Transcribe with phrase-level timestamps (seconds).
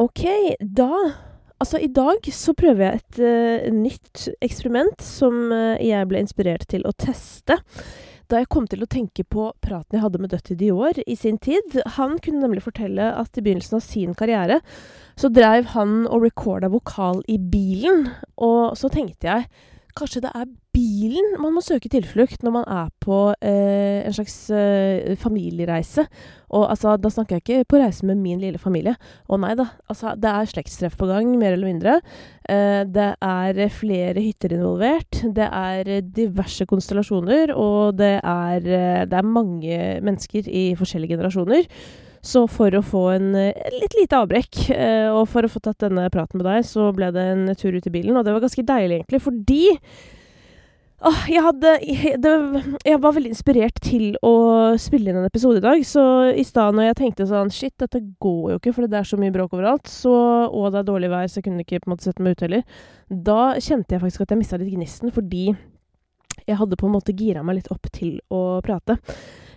[0.00, 0.24] Ok,
[0.60, 0.92] da
[1.60, 6.62] Altså, i dag så prøver jeg et uh, nytt eksperiment som uh, jeg ble inspirert
[6.72, 7.58] til å teste.
[8.32, 11.36] Da jeg kom til å tenke på praten jeg hadde med Dutty Dior i sin
[11.36, 11.76] tid.
[11.98, 14.62] Han kunne nemlig fortelle at i begynnelsen av sin karriere
[15.20, 18.06] så dreiv han og recorda vokal i bilen.
[18.40, 19.50] Og så tenkte jeg
[20.00, 24.36] kanskje det er bilen man må søke tilflukt når man er på eh, en slags
[24.54, 26.06] eh, familiereise.
[26.50, 28.96] Og altså, da snakker jeg ikke på reise med min lille familie.
[29.30, 29.68] Å nei da.
[29.90, 31.96] Altså, det er slektstreff på gang, mer eller mindre.
[32.50, 35.22] Eh, det er flere hytter involvert.
[35.36, 41.70] Det er diverse konstellasjoner, og det er, eh, det er mange mennesker i forskjellige generasjoner.
[42.20, 46.04] Så for å få en litt lite avbrekk, eh, og for å få tatt denne
[46.12, 48.16] praten med deg, så ble det en tur ut i bilen.
[48.16, 49.62] Og det var ganske deilig, egentlig, fordi
[51.00, 52.34] åh, jeg hadde jeg, det,
[52.84, 54.34] jeg var veldig inspirert til å
[54.80, 55.84] spille inn en episode i dag.
[55.86, 56.04] Så
[56.36, 59.18] i stad når jeg tenkte sånn Shit, dette går jo ikke, for det er så
[59.20, 59.88] mye bråk overalt.
[59.90, 62.36] Så, og det er dårlig vær, så jeg kunne ikke på en måte sette meg
[62.36, 62.80] ut heller.
[63.08, 65.50] Da kjente jeg faktisk at jeg mista litt gnisten, fordi
[66.46, 69.00] jeg hadde på en måte gira meg litt opp til å prate.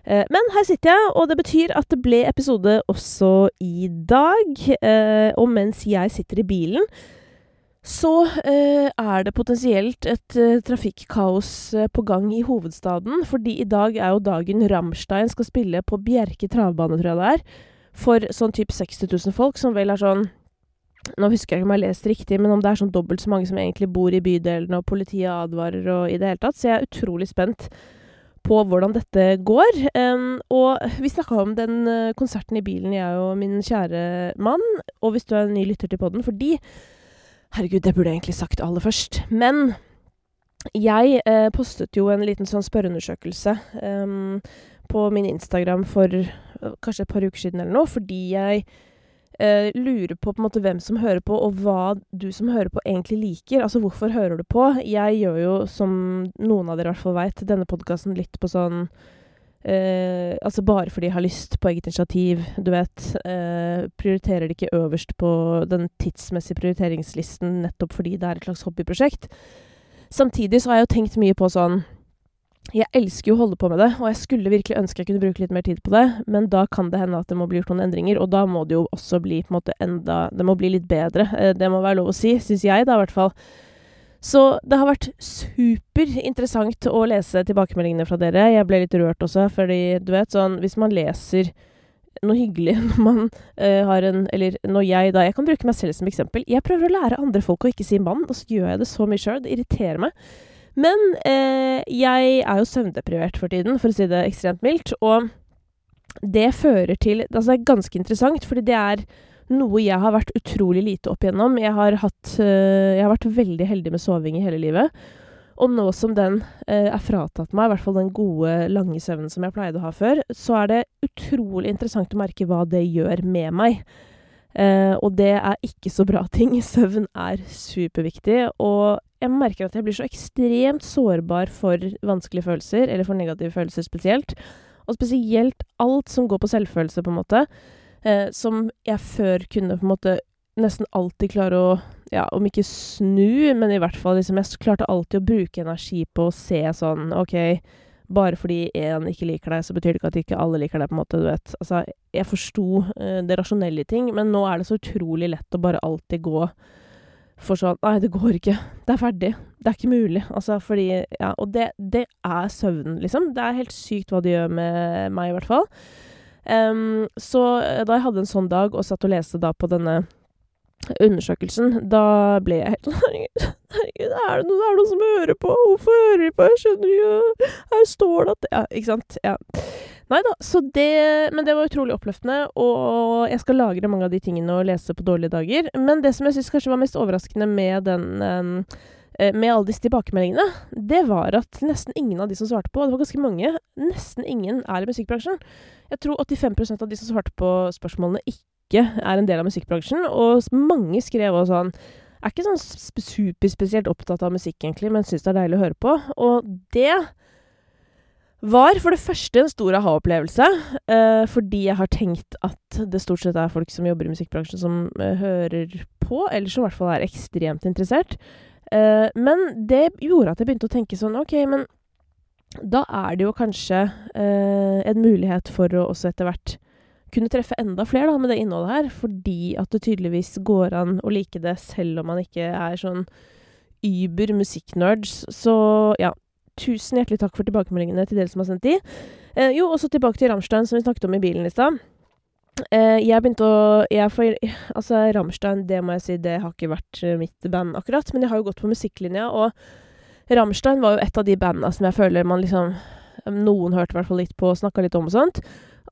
[0.03, 4.63] Eh, men her sitter jeg, og det betyr at det ble episode også i dag.
[4.75, 6.87] Eh, og mens jeg sitter i bilen,
[7.83, 8.13] så
[8.47, 10.37] eh, er det potensielt et
[10.67, 13.25] trafikkaos på gang i hovedstaden.
[13.27, 17.33] Fordi i dag er jo dagen Ramstein skal spille på Bjerke travbane, tror jeg det
[17.33, 17.43] er.
[17.93, 20.25] For sånn type 60 000 folk, som vel er sånn
[21.19, 23.19] nå husker jeg ikke om jeg har lest riktig, men om det er sånn dobbelt
[23.19, 26.55] så mange som egentlig bor i bydelen, og politiet advarer og i det hele tatt.
[26.55, 27.67] Så jeg er utrolig spent
[28.43, 29.79] på hvordan dette går.
[29.95, 34.63] Um, og vi snakka om den uh, konserten i bilen, jeg og min kjære mann.
[35.01, 36.57] Og hvis du er en ny lytter til podden, fordi
[37.53, 39.19] Herregud, det burde jeg egentlig sagt aller først.
[39.29, 39.75] Men
[40.73, 44.39] jeg eh, postet jo en liten sånn spørreundersøkelse um,
[44.89, 48.81] på min Instagram for uh, kanskje et par uker siden eller noe, fordi jeg eh,
[49.39, 52.83] lurer på på en måte hvem som hører på, og hva du som hører på,
[52.85, 53.63] egentlig liker.
[53.65, 54.67] Altså hvorfor hører du på?
[54.85, 55.91] Jeg gjør jo, som
[56.39, 58.85] noen av dere i hvert fall veit, denne podkasten litt på sånn
[59.63, 63.09] eh, Altså bare fordi jeg har lyst, på eget initiativ, du vet.
[63.25, 65.33] Eh, prioriterer det ikke øverst på
[65.69, 69.29] den tidsmessige prioriteringslisten nettopp fordi det er et slags hobbyprosjekt.
[70.13, 71.81] Samtidig så har jeg jo tenkt mye på sånn
[72.71, 75.21] jeg elsker jo å holde på med det, og jeg skulle virkelig ønske jeg kunne
[75.21, 77.59] bruke litt mer tid på det, men da kan det hende at det må bli
[77.59, 80.47] gjort noen endringer, og da må det jo også bli på en måte enda Det
[80.47, 81.27] må bli litt bedre.
[81.37, 83.33] Eh, det må være lov å si, syns jeg da, i hvert fall.
[84.23, 88.47] Så det har vært superinteressant å lese tilbakemeldingene fra dere.
[88.53, 91.51] Jeg ble litt rørt også, fordi du vet sånn Hvis man leser
[92.23, 95.75] noe hyggelig når man uh, har en Eller når jeg, da Jeg kan bruke meg
[95.75, 96.47] selv som eksempel.
[96.47, 98.89] Jeg prøver å lære andre folk å ikke si mann, og så gjør jeg det
[98.89, 99.43] så mye sjøl.
[99.43, 100.15] Det irriterer meg.
[100.79, 104.95] Men eh, jeg er jo søvndeprivert for tiden, for å si det ekstremt mildt.
[105.05, 105.29] Og
[106.21, 109.03] det fører til Altså, det er ganske interessant, fordi det er
[109.53, 111.59] noe jeg har vært utrolig lite opp igjennom.
[111.61, 115.03] Jeg har, hatt, eh, jeg har vært veldig heldig med soving i hele livet.
[115.61, 119.29] Og nå som den eh, er fratatt meg, i hvert fall den gode, lange søvnen
[119.29, 122.81] som jeg pleide å ha før, så er det utrolig interessant å merke hva det
[122.87, 123.83] gjør med meg.
[124.53, 126.55] Eh, og det er ikke så bra ting.
[126.73, 128.47] Søvn er superviktig.
[128.57, 133.53] Og jeg merker at jeg blir så ekstremt sårbar for vanskelige følelser, eller for negative
[133.55, 134.35] følelser spesielt.
[134.83, 137.45] Og spesielt alt som går på selvfølelse, på en måte.
[138.03, 140.17] Eh, som jeg før kunne på en måte
[140.59, 141.75] nesten alltid klare å
[142.13, 146.03] Ja, om ikke snu, men i hvert fall liksom Jeg klarte alltid å bruke energi
[146.13, 147.33] på å se sånn OK
[148.13, 150.91] bare fordi én ikke liker deg, så betyr det ikke at ikke alle liker deg,
[150.91, 151.55] på en måte, du vet.
[151.63, 151.79] Altså,
[152.13, 155.61] jeg forsto eh, det rasjonelle i ting, men nå er det så utrolig lett å
[155.63, 156.43] bare alltid gå
[157.41, 158.55] for sånn Nei, det går ikke.
[158.87, 159.33] Det er ferdig.
[159.59, 160.23] Det er ikke mulig.
[160.29, 160.87] Altså, fordi
[161.19, 163.31] Ja, og det, det er søvnen, liksom.
[163.35, 165.69] Det er helt sykt hva det gjør med meg, i hvert fall.
[166.43, 170.01] Um, så da jeg hadde en sånn dag og satt og leste da på denne
[170.99, 172.97] undersøkelsen, da ble jeg helt sånn
[173.73, 175.53] Herregud, er det, noe, er det noen som hører på?
[175.69, 176.47] Hvorfor hører de på?
[176.51, 177.13] Jeg skjønner jo
[177.73, 179.17] Her står det at Ja, ikke sant?
[179.23, 179.37] Ja.
[180.13, 180.33] Nei da,
[181.33, 184.93] Men det var utrolig oppløftende, og jeg skal lagre mange av de tingene og lese
[184.93, 185.69] på dårlige dager.
[185.73, 188.51] Men det som jeg syns kanskje var mest overraskende med den um,
[189.19, 190.45] med alle disse tilbakemeldingene,
[190.89, 193.51] det var at nesten ingen av de som svarte på, og det var ganske mange,
[193.77, 195.37] nesten ingen er i musikkbransjen.
[195.93, 200.07] Jeg tror 85% av de som svarte på spørsmålene, ikke er en del av musikkbransjen,
[200.09, 201.75] og mange skrev også sånn
[202.23, 202.61] er ikke sånn
[203.03, 205.95] superspesielt opptatt av musikk, egentlig, men syns det er deilig å høre på.
[206.23, 206.95] Og det
[208.43, 210.47] var for det første en stor aha-opplevelse,
[210.91, 214.59] uh, fordi jeg har tenkt at det stort sett er folk som jobber i musikkbransjen
[214.59, 218.17] som uh, hører på, eller som i hvert fall er ekstremt interessert.
[218.67, 221.65] Uh, men det gjorde at jeg begynte å tenke sånn OK, men
[222.59, 223.79] da er det jo kanskje
[224.13, 226.51] en mulighet for å også etter hvert
[227.13, 230.99] kunne treffe enda flere da, med det innholdet her, fordi at det tydeligvis går an
[231.01, 233.07] å like det selv om man ikke er sånn
[233.83, 235.23] über musikknerds.
[235.33, 235.55] Så
[236.01, 236.13] ja,
[236.59, 238.77] tusen hjertelig takk for tilbakemeldingene til dere som har sendt de.
[239.35, 241.79] Eh, jo, også tilbake til Rammstein, som vi snakket om i bilen i stad.
[242.69, 244.35] Eh, jeg begynte å jeg får,
[244.75, 248.13] Altså, Rammstein, det må jeg si, det har ikke vært eh, mitt band akkurat.
[248.13, 249.51] Men jeg har jo gått på musikklinja, og
[250.29, 252.75] Rammstein var jo et av de bandene som jeg føler man liksom
[253.23, 255.37] Noen hørte i hvert fall litt på og snakka litt om og sånt.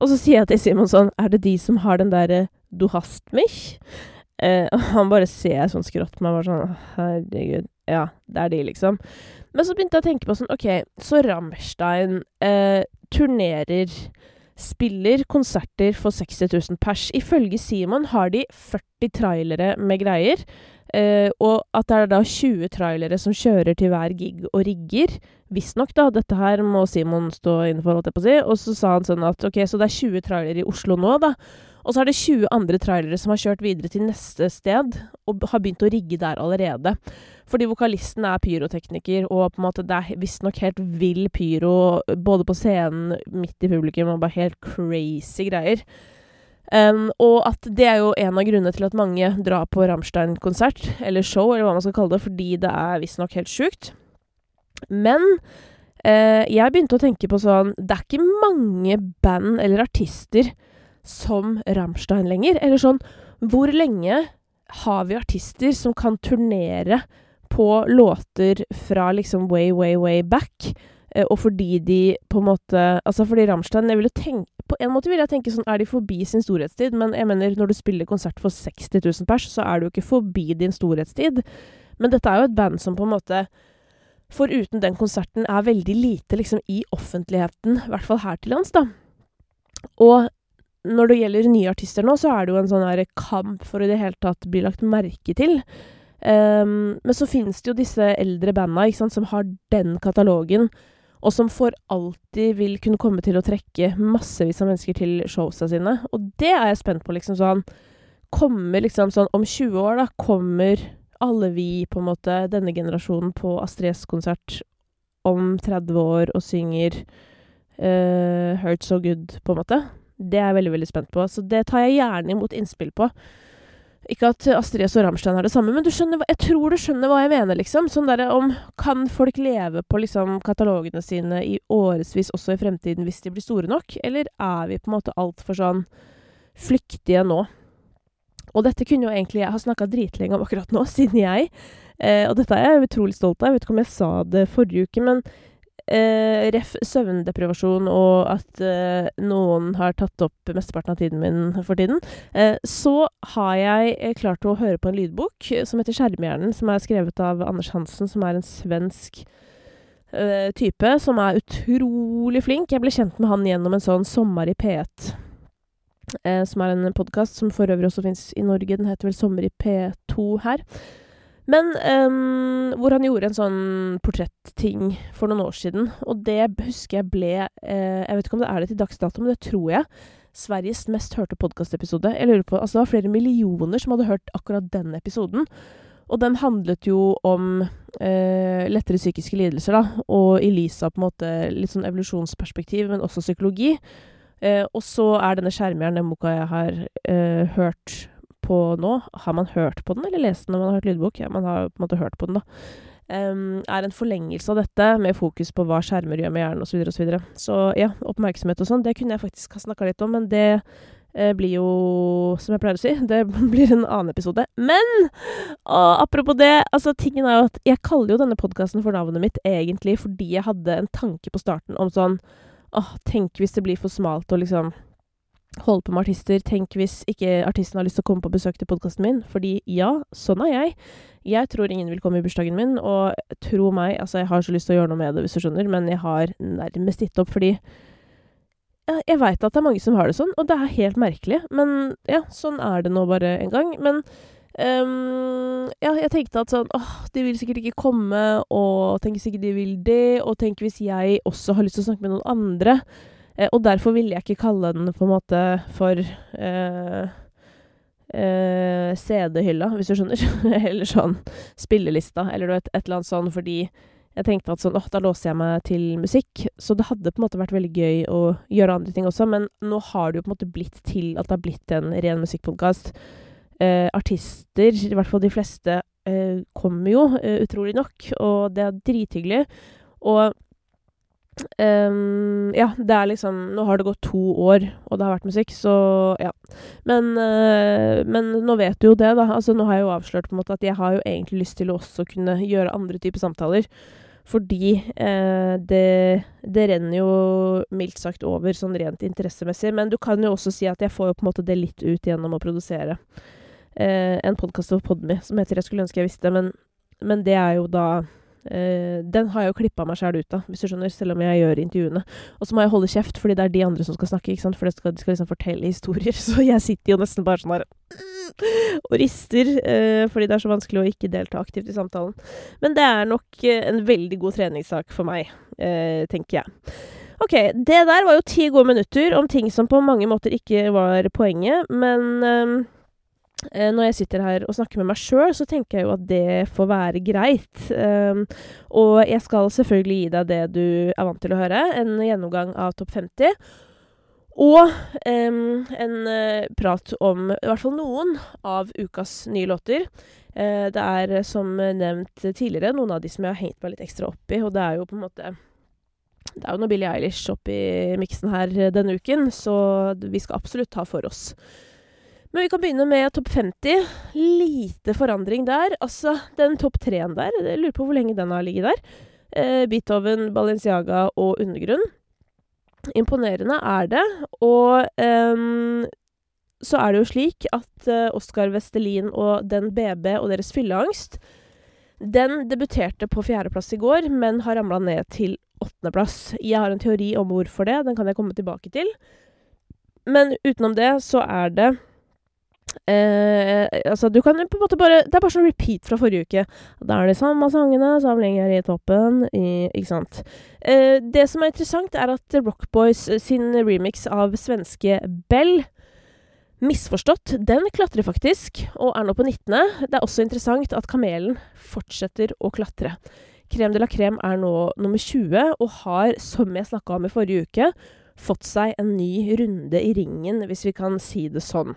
[0.02, 2.88] Og så sier jeg til Simon sånn Er det de som har den derre 'du
[2.92, 3.78] hast mich'?
[4.42, 7.68] Eh, han bare ser sånn skrått på meg bare sånn Herregud.
[7.88, 8.98] Ja, det er de, liksom.
[9.52, 10.66] Men så begynte jeg å tenke på sånn OK,
[11.02, 12.82] så Rammstein eh,
[13.12, 13.90] turnerer
[14.62, 17.08] spiller konserter for 60 000 pers.
[17.16, 20.44] Ifølge Simon har de 40 trailere med greier.
[20.94, 25.18] eh, og at det er da 20 trailere som kjører til hver gig og rigger.
[25.50, 26.10] Visstnok, da.
[26.10, 28.38] Dette her må Simon stå inne for, holdt jeg på å si.
[28.44, 31.16] Og så sa han sånn at ok, så det er 20 trailere i Oslo nå,
[31.22, 31.32] da.
[31.82, 34.96] Og så er det 20 andre trailere som har kjørt videre til neste sted,
[35.26, 36.94] og har begynt å rigge der allerede.
[37.50, 42.46] Fordi vokalisten er pyrotekniker, og på en måte det er visstnok helt vill pyro både
[42.48, 45.82] på scenen, midt i publikum, og bare helt crazy greier.
[46.72, 50.86] Um, og at det er jo en av grunnene til at mange drar på Rammstein-konsert,
[51.04, 53.90] eller show, eller hva man skal kalle det, fordi det er visstnok helt sjukt.
[54.88, 55.20] Men
[56.06, 60.48] uh, jeg begynte å tenke på sånn Det er ikke mange band eller artister
[61.04, 62.60] som Rammstein lenger.
[62.62, 63.02] Eller sånn
[63.42, 64.22] Hvor lenge
[64.82, 67.02] har vi artister som kan turnere
[67.52, 70.72] på låter fra liksom way, way, way back?
[71.12, 74.92] Uh, og fordi de på en måte Altså fordi Rammstein Jeg ville tenke på en
[74.94, 76.94] måte vil jeg tenke sånn, er de forbi sin storhetstid?
[76.96, 79.90] Men jeg mener, når du spiller konsert for 60 000 pers, så er du jo
[79.92, 81.42] ikke forbi din storhetstid.
[82.00, 83.42] Men dette er jo et band som på en måte
[84.32, 88.70] Foruten den konserten er veldig lite liksom i offentligheten, i hvert fall her til lands,
[88.72, 88.86] da.
[90.00, 90.30] Og
[90.88, 93.82] når det gjelder nye artister nå, så er det jo en sånn her kamp for
[93.82, 95.60] å i det hele tatt bli lagt merke til.
[96.22, 100.68] Um, men så finnes det jo disse eldre banda ikke sant, som har den katalogen
[101.22, 105.68] og som for alltid vil kunne komme til å trekke massevis av mennesker til showsa
[105.70, 106.00] sine.
[106.10, 107.64] Og det er jeg spent på, liksom sånn
[108.32, 110.80] Kommer liksom sånn Om 20 år, da, kommer
[111.22, 114.62] alle vi, på en måte, denne generasjonen, på Astrid S-konsert
[115.28, 116.96] om 30 år og synger
[117.78, 119.78] uh, 'Hurt So Good', på en måte?
[120.22, 121.24] Det er jeg veldig, veldig spent på.
[121.28, 123.08] Så det tar jeg gjerne imot innspill på.
[124.10, 127.10] Ikke at Astrid S og Rammstein er det samme, men skjønner, jeg tror du skjønner
[127.10, 127.86] hva jeg mener, liksom.
[127.92, 133.06] Sånn derre om Kan folk leve på liksom katalogene sine i årevis også i fremtiden
[133.06, 135.84] hvis de blir store nok, eller er vi på en måte altfor sånn
[136.58, 137.44] flyktige nå?
[138.52, 141.48] Og dette kunne jo egentlig jeg ha snakka dritlenge om akkurat nå, siden jeg
[142.02, 143.52] eh, Og dette er jeg utrolig stolt av.
[143.52, 145.22] Jeg vet ikke om jeg sa det forrige uke, men
[145.92, 151.76] Eh, ref søvndeprivasjon og at eh, noen har tatt opp mesteparten av tiden min for
[151.76, 152.00] tiden,
[152.32, 156.72] eh, så har jeg eh, klart å høre på en lydbok som heter 'Skjermhjernen', som
[156.72, 159.20] er skrevet av Anders Hansen, som er en svensk
[160.12, 162.72] eh, type som er utrolig flink.
[162.72, 165.12] Jeg ble kjent med han gjennom en sånn Sommer i P1.
[166.24, 168.76] Eh, som er en podkast som for øvrig også fins i Norge.
[168.76, 170.64] Den heter vel Sommer i P2 her.
[171.52, 173.60] Men um, hvor han gjorde en sånn
[174.04, 175.90] portrettting for noen år siden.
[176.08, 179.00] Og det husker jeg ble eh, Jeg vet ikke om det er det til dags
[179.02, 179.88] dato, men det tror jeg.
[180.32, 182.14] Sveriges mest hørte podkastepisode.
[182.16, 185.44] Altså Det var flere millioner som hadde hørt akkurat den episoden.
[186.12, 187.62] Og den handlet jo om
[188.00, 190.04] eh, lettere psykiske lidelser, da.
[190.12, 193.74] Og Elisa på en måte litt sånn evolusjonsperspektiv, men også psykologi.
[194.42, 197.96] Eh, og så er denne skjermjern den boka jeg har eh, hørt
[198.44, 198.94] på nå.
[199.24, 201.20] Har man hørt på den, eller lest den når man har hørt lydbok?
[201.20, 202.46] Ja, man har på en måte hørt på den, da.
[203.12, 206.80] Um, er en forlengelse av dette, med fokus på hva skjermer gjør med hjernen, osv..
[206.88, 209.88] Så, videre, og så, så ja, oppmerksomhet og sånn, det kunne jeg faktisk ha snakka
[209.88, 210.62] litt om, men det
[211.14, 211.66] eh, blir jo,
[212.40, 214.46] som jeg pleier å si, det blir en annen episode.
[214.56, 218.96] Men å, apropos det, altså tingen er jo at jeg kaller jo denne podkasten for
[218.96, 222.18] navnet mitt egentlig fordi jeg hadde en tanke på starten om sånn
[222.72, 224.72] åh, tenk hvis det blir for smalt å liksom
[225.60, 226.40] holde på med artister.
[226.40, 229.22] Tenk hvis ikke artisten har lyst til å komme på besøk til podkasten min.
[229.28, 230.74] Fordi ja, sånn er jeg.
[231.28, 234.54] Jeg tror ingen vil komme i bursdagen min, og tro meg, altså jeg har så
[234.54, 237.20] lyst til å gjøre noe med det, hvis du skjønner, men jeg har nærmest gitt
[237.22, 237.52] opp fordi
[238.90, 241.40] jeg veit at det er mange som har det sånn, og det er helt merkelig.
[241.54, 243.70] Men ja, sånn er det nå bare en gang.
[243.82, 244.00] Men
[244.58, 249.46] um, ja, jeg tenkte at sånn åh, de vil sikkert ikke komme, og tenk sikkert
[249.46, 252.26] de vil det, og tenk hvis jeg også har lyst til å snakke med noen
[252.34, 252.80] andre.
[253.38, 255.42] Eh, og derfor ville jeg ikke kalle den på en måte
[255.76, 257.14] for eh,
[258.14, 260.26] eh, CD-hylla, hvis du skjønner.
[260.70, 261.16] eller sånn
[261.60, 263.64] spillelista, eller et, et eller annet sånn, fordi
[264.12, 266.44] jeg tenkte at sånn, åh, da låser jeg meg til musikk.
[266.60, 268.20] Så det hadde på en måte vært veldig gøy å
[268.52, 271.28] gjøre andre ting også, men nå har det jo på en måte blitt til at
[271.28, 272.92] det har blitt en ren musikkpodkast.
[273.62, 278.66] Eh, artister, i hvert fall de fleste, eh, kommer jo, eh, utrolig nok, og det
[278.66, 279.46] er drithyggelig.
[280.02, 280.34] Og
[281.32, 285.54] ja, det er liksom Nå har det gått to år, og det har vært musikk,
[285.56, 285.72] så
[286.20, 286.30] ja.
[286.88, 289.24] Men, uh, men nå vet du jo det, da.
[289.38, 291.56] Altså, nå har jeg jo avslørt på en måte at jeg har jo egentlig lyst
[291.60, 293.68] til å også kunne gjøre andre typer samtaler.
[294.28, 297.12] Fordi uh, det, det renner jo
[297.74, 299.72] mildt sagt over sånn rent interessemessig.
[299.74, 301.82] Men du kan jo også si at jeg får jo på en måte det litt
[301.82, 306.10] ut gjennom å produsere uh, en podkast over Podme som heter 'Jeg skulle ønske jeg
[306.10, 306.52] visste', men,
[307.00, 308.04] men det er jo da
[308.42, 311.42] den har jeg jo klippa meg sjæl ut av, hvis du skjønner, selv om jeg
[311.42, 312.02] gjør intervjuene.
[312.40, 314.44] Og så må jeg holde kjeft, fordi det er de andre som skal snakke, ikke
[314.46, 314.58] sant?
[314.58, 316.16] for skal, de skal liksom fortelle historier.
[316.26, 317.66] Så jeg sitter jo nesten bare sånn her
[318.88, 322.16] og rister, uh, fordi det er så vanskelig å ikke delta aktivt i samtalen.
[322.64, 325.30] Men det er nok uh, en veldig god treningssak for meg,
[326.10, 326.76] tenker jeg.
[327.22, 330.72] Ok, det der var jo ti gode minutter om ting som på mange måter ikke
[330.74, 332.81] var poenget, men Eh,
[333.50, 336.46] når jeg sitter her og snakker med meg sjøl, så tenker jeg jo at det
[336.54, 337.64] får være greit.
[337.74, 338.22] Um,
[338.70, 342.54] og jeg skal selvfølgelig gi deg det du er vant til å høre, en gjennomgang
[342.54, 343.34] av Topp 50.
[344.42, 344.70] Og
[345.04, 345.40] um,
[345.76, 348.14] en uh, prat om i hvert fall noen
[348.46, 349.88] av ukas nye låter.
[350.32, 353.84] Uh, det er som nevnt tidligere noen av de som jeg har hengt meg litt
[353.88, 355.34] ekstra opp i, og det er jo på en måte
[356.32, 357.58] Det er jo noe Billie Eilish oppi
[358.00, 359.56] miksen her denne uken, så
[359.98, 361.34] vi skal absolutt ta for oss.
[362.32, 363.88] Men vi kan begynne med topp 50.
[364.16, 365.74] Lite forandring der.
[365.84, 368.94] Altså, den topp tre-en der, jeg lurer på hvor lenge den har ligget der.
[369.36, 371.84] Eh, Beethoven, Balenciaga og Undergrunn.
[372.96, 374.06] Imponerende er det.
[374.40, 375.44] Og eh,
[376.62, 381.18] så er det jo slik at eh, Oskar Vestelin og Den BB og deres fylleangst
[381.98, 386.34] Den debuterte på fjerdeplass i går, men har ramla ned til åttendeplass.
[386.40, 387.82] Jeg har en teori om hvorfor det.
[387.86, 388.88] Den kan jeg komme tilbake til.
[390.08, 391.70] Men utenom det så er det
[392.88, 396.26] Eh, altså, du kan på en måte bare Det er bare sånn repeat fra forrige
[396.26, 396.44] uke.
[396.82, 400.22] Da er de samme sangene, samlinger i toppen, i, ikke sant.
[400.60, 405.00] Eh, det som er interessant, er at Rockboys sin remix av svenske
[405.32, 405.62] Bell
[406.62, 407.34] Misforstått.
[407.42, 409.88] Den klatrer faktisk, og er nå på 19.
[409.90, 412.94] Det er også interessant at Kamelen fortsetter å klatre.
[413.52, 417.10] Krem de la Crème er nå nummer 20, og har, som jeg snakka om i
[417.12, 417.72] forrige uke,
[418.14, 421.74] fått seg en ny runde i ringen, hvis vi kan si det sånn.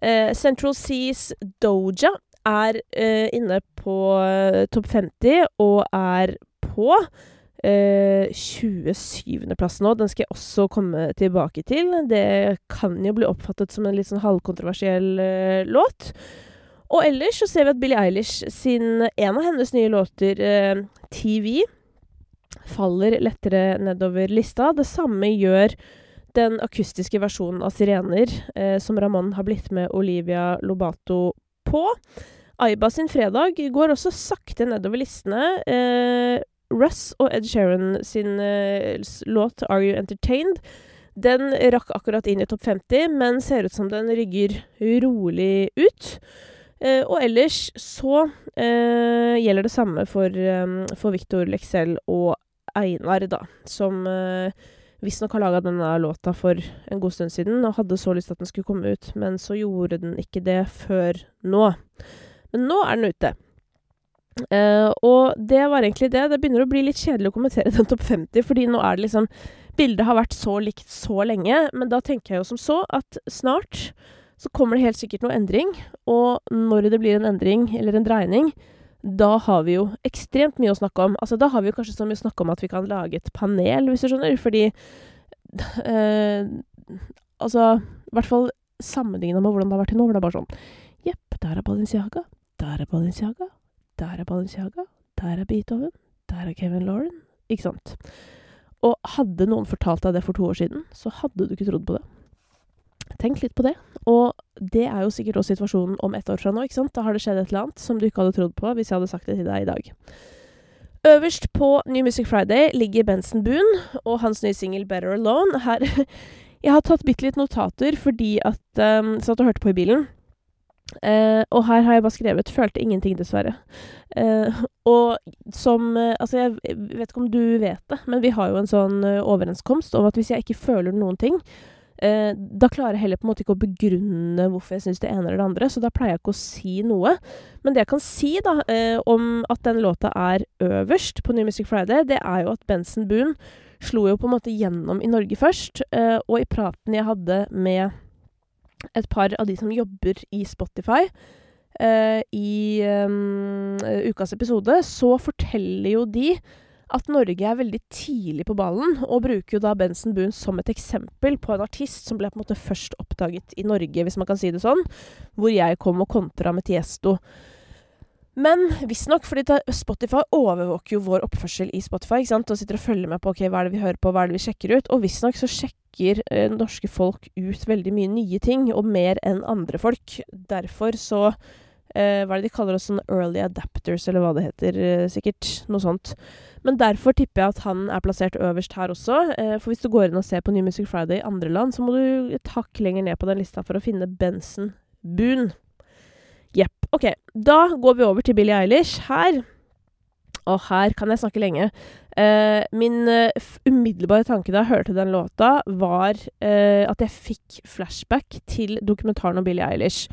[0.00, 2.14] Uh, Central Seas Doja
[2.48, 6.96] er uh, inne på uh, topp 50 og er på
[7.60, 9.90] 27.-plass nå.
[10.00, 11.90] Den skal jeg også komme tilbake til.
[12.08, 15.10] Det kan jo bli oppfattet som en litt sånn halvkontroversiell
[15.68, 16.14] låt.
[16.88, 20.40] Og ellers så ser vi at Billie Eilish sin En av hennes nye låter,
[21.12, 21.60] TV,
[22.64, 24.72] faller lettere nedover lista.
[24.72, 25.76] Det samme gjør
[26.34, 31.32] den akustiske versjonen av 'Sirener', eh, som Ramón har blitt med Olivia Lobato
[31.64, 31.86] på.
[32.58, 35.62] Aiba sin fredag går også sakte nedover listene.
[35.66, 40.60] Eh, Russ og Ed Sheeran sin eh, låt 'Are You Entertained'?
[41.16, 44.62] Den rakk akkurat inn i topp 50, men ser ut som den rygger
[45.02, 46.20] rolig ut.
[46.80, 48.22] Eh, og ellers så
[48.56, 52.38] eh, gjelder det samme for, um, for Victor Lexell og
[52.78, 54.52] Einar, da, som eh,
[55.04, 56.58] visstnok har laga denne låta for
[56.90, 59.38] en god stund siden, og hadde så lyst til at den skulle komme ut, men
[59.40, 61.70] så gjorde den ikke det før nå.
[62.52, 63.32] Men nå er den ute.
[64.48, 66.28] Uh, og det var egentlig det.
[66.30, 69.08] Det begynner å bli litt kjedelig å kommentere den topp 50, fordi nå er det
[69.08, 69.28] liksom
[69.78, 73.16] Bildet har vært så likt så lenge, men da tenker jeg jo som så at
[73.30, 73.92] snart
[74.40, 75.70] så kommer det helt sikkert noe endring,
[76.10, 78.50] og når det blir en endring, eller en dreining,
[79.02, 81.14] da har vi jo ekstremt mye å snakke om.
[81.24, 83.16] Altså, da har vi jo kanskje så mye å snakke om at vi kan lage
[83.16, 84.66] et panel, hvis du skjønner, fordi
[85.84, 86.50] eh,
[87.40, 88.50] Altså, i hvert fall
[88.84, 91.56] sammenligna med hvordan det har vært til nå, hvor det er bare sånn Jepp, der
[91.56, 92.22] er Balenciaga,
[92.60, 93.46] der er Balenciaga,
[94.00, 94.84] der er Balenciaga,
[95.16, 95.94] der er Beethoven,
[96.28, 97.14] der er Kevin Lauren.
[97.48, 97.94] Ikke sant?
[98.84, 101.86] Og hadde noen fortalt deg det for to år siden, så hadde du ikke trodd
[101.88, 102.04] på det.
[103.20, 103.74] Tenk litt på det.
[104.08, 104.32] Og
[104.72, 106.64] det er jo sikkert også situasjonen om ett år fra nå.
[106.64, 106.94] ikke sant?
[106.96, 108.96] Da har det skjedd et eller annet som du ikke hadde trodd på hvis jeg
[108.96, 109.90] hadde sagt det til deg i dag.
[111.08, 115.64] Øverst på New Music Friday ligger Benson Boone og hans nye singel 'Better Alone'.
[115.64, 115.84] Her
[116.64, 120.08] Jeg har tatt bitte litt notater fordi at um, Satt og hørte på i bilen.
[121.00, 123.54] Uh, og her har jeg bare skrevet 'følte ingenting', dessverre.
[124.16, 125.18] Uh, og
[125.52, 128.66] som uh, Altså, jeg vet ikke om du vet det, men vi har jo en
[128.66, 131.40] sånn overenskomst om at hvis jeg ikke føler noen ting,
[132.02, 135.10] eh, da klarer jeg heller på en måte ikke å begrunne hvorfor jeg syns det
[135.10, 137.14] ene eller det andre, så da pleier jeg ikke å si noe.
[137.64, 141.48] Men det jeg kan si da, eh, om at den låta er øverst på New
[141.48, 143.36] Music Friday, det er jo at Benson Boone
[143.80, 147.44] slo jo på en måte gjennom i Norge først, eh, og i praten jeg hadde
[147.50, 147.92] med
[148.96, 151.04] et par av de som jobber i Spotify
[151.80, 153.76] eh, i um,
[154.08, 156.34] ukas episode, så forteller jo de
[156.94, 160.72] at Norge er veldig tidlig på ballen, og bruker jo da Benson Boone som et
[160.72, 164.28] eksempel på en artist som ble på en måte først oppdaget i Norge, hvis man
[164.28, 164.82] kan si det sånn,
[165.38, 167.18] hvor jeg kom og kontra med Tiesto.
[168.40, 172.52] Men visstnok, fordi Spotify overvåker jo vår oppførsel i Spotify ikke sant?
[172.52, 174.30] og sitter og følger med på ok, hva er det vi hører på, hva er
[174.30, 174.90] det vi sjekker ut.
[174.94, 179.42] Og visstnok så sjekker eh, norske folk ut veldig mye nye ting, og mer enn
[179.50, 180.20] andre folk.
[180.30, 181.24] Derfor så
[181.94, 185.06] eh, Hva er det de kaller oss sånn early adapters, eller hva det heter, eh,
[185.12, 185.50] sikkert.
[185.68, 186.14] Noe sånt.
[186.66, 189.22] Men derfor tipper jeg at han er plassert øverst her også.
[189.38, 191.74] Eh, for hvis du går inn og ser på New Music Friday i andre land,
[191.74, 195.54] så må du et hakk lenger ned på den lista for å finne Benson Boone.
[196.56, 196.86] Jepp.
[196.92, 199.06] OK, da går vi over til Billie Eilish.
[199.06, 199.42] Her
[200.48, 201.68] Og her kan jeg snakke lenge.
[202.18, 203.28] Eh, min uh,
[203.68, 209.38] umiddelbare tanke da jeg hørte den låta, var eh, at jeg fikk flashback til dokumentaren
[209.38, 210.08] om Billie Eilish.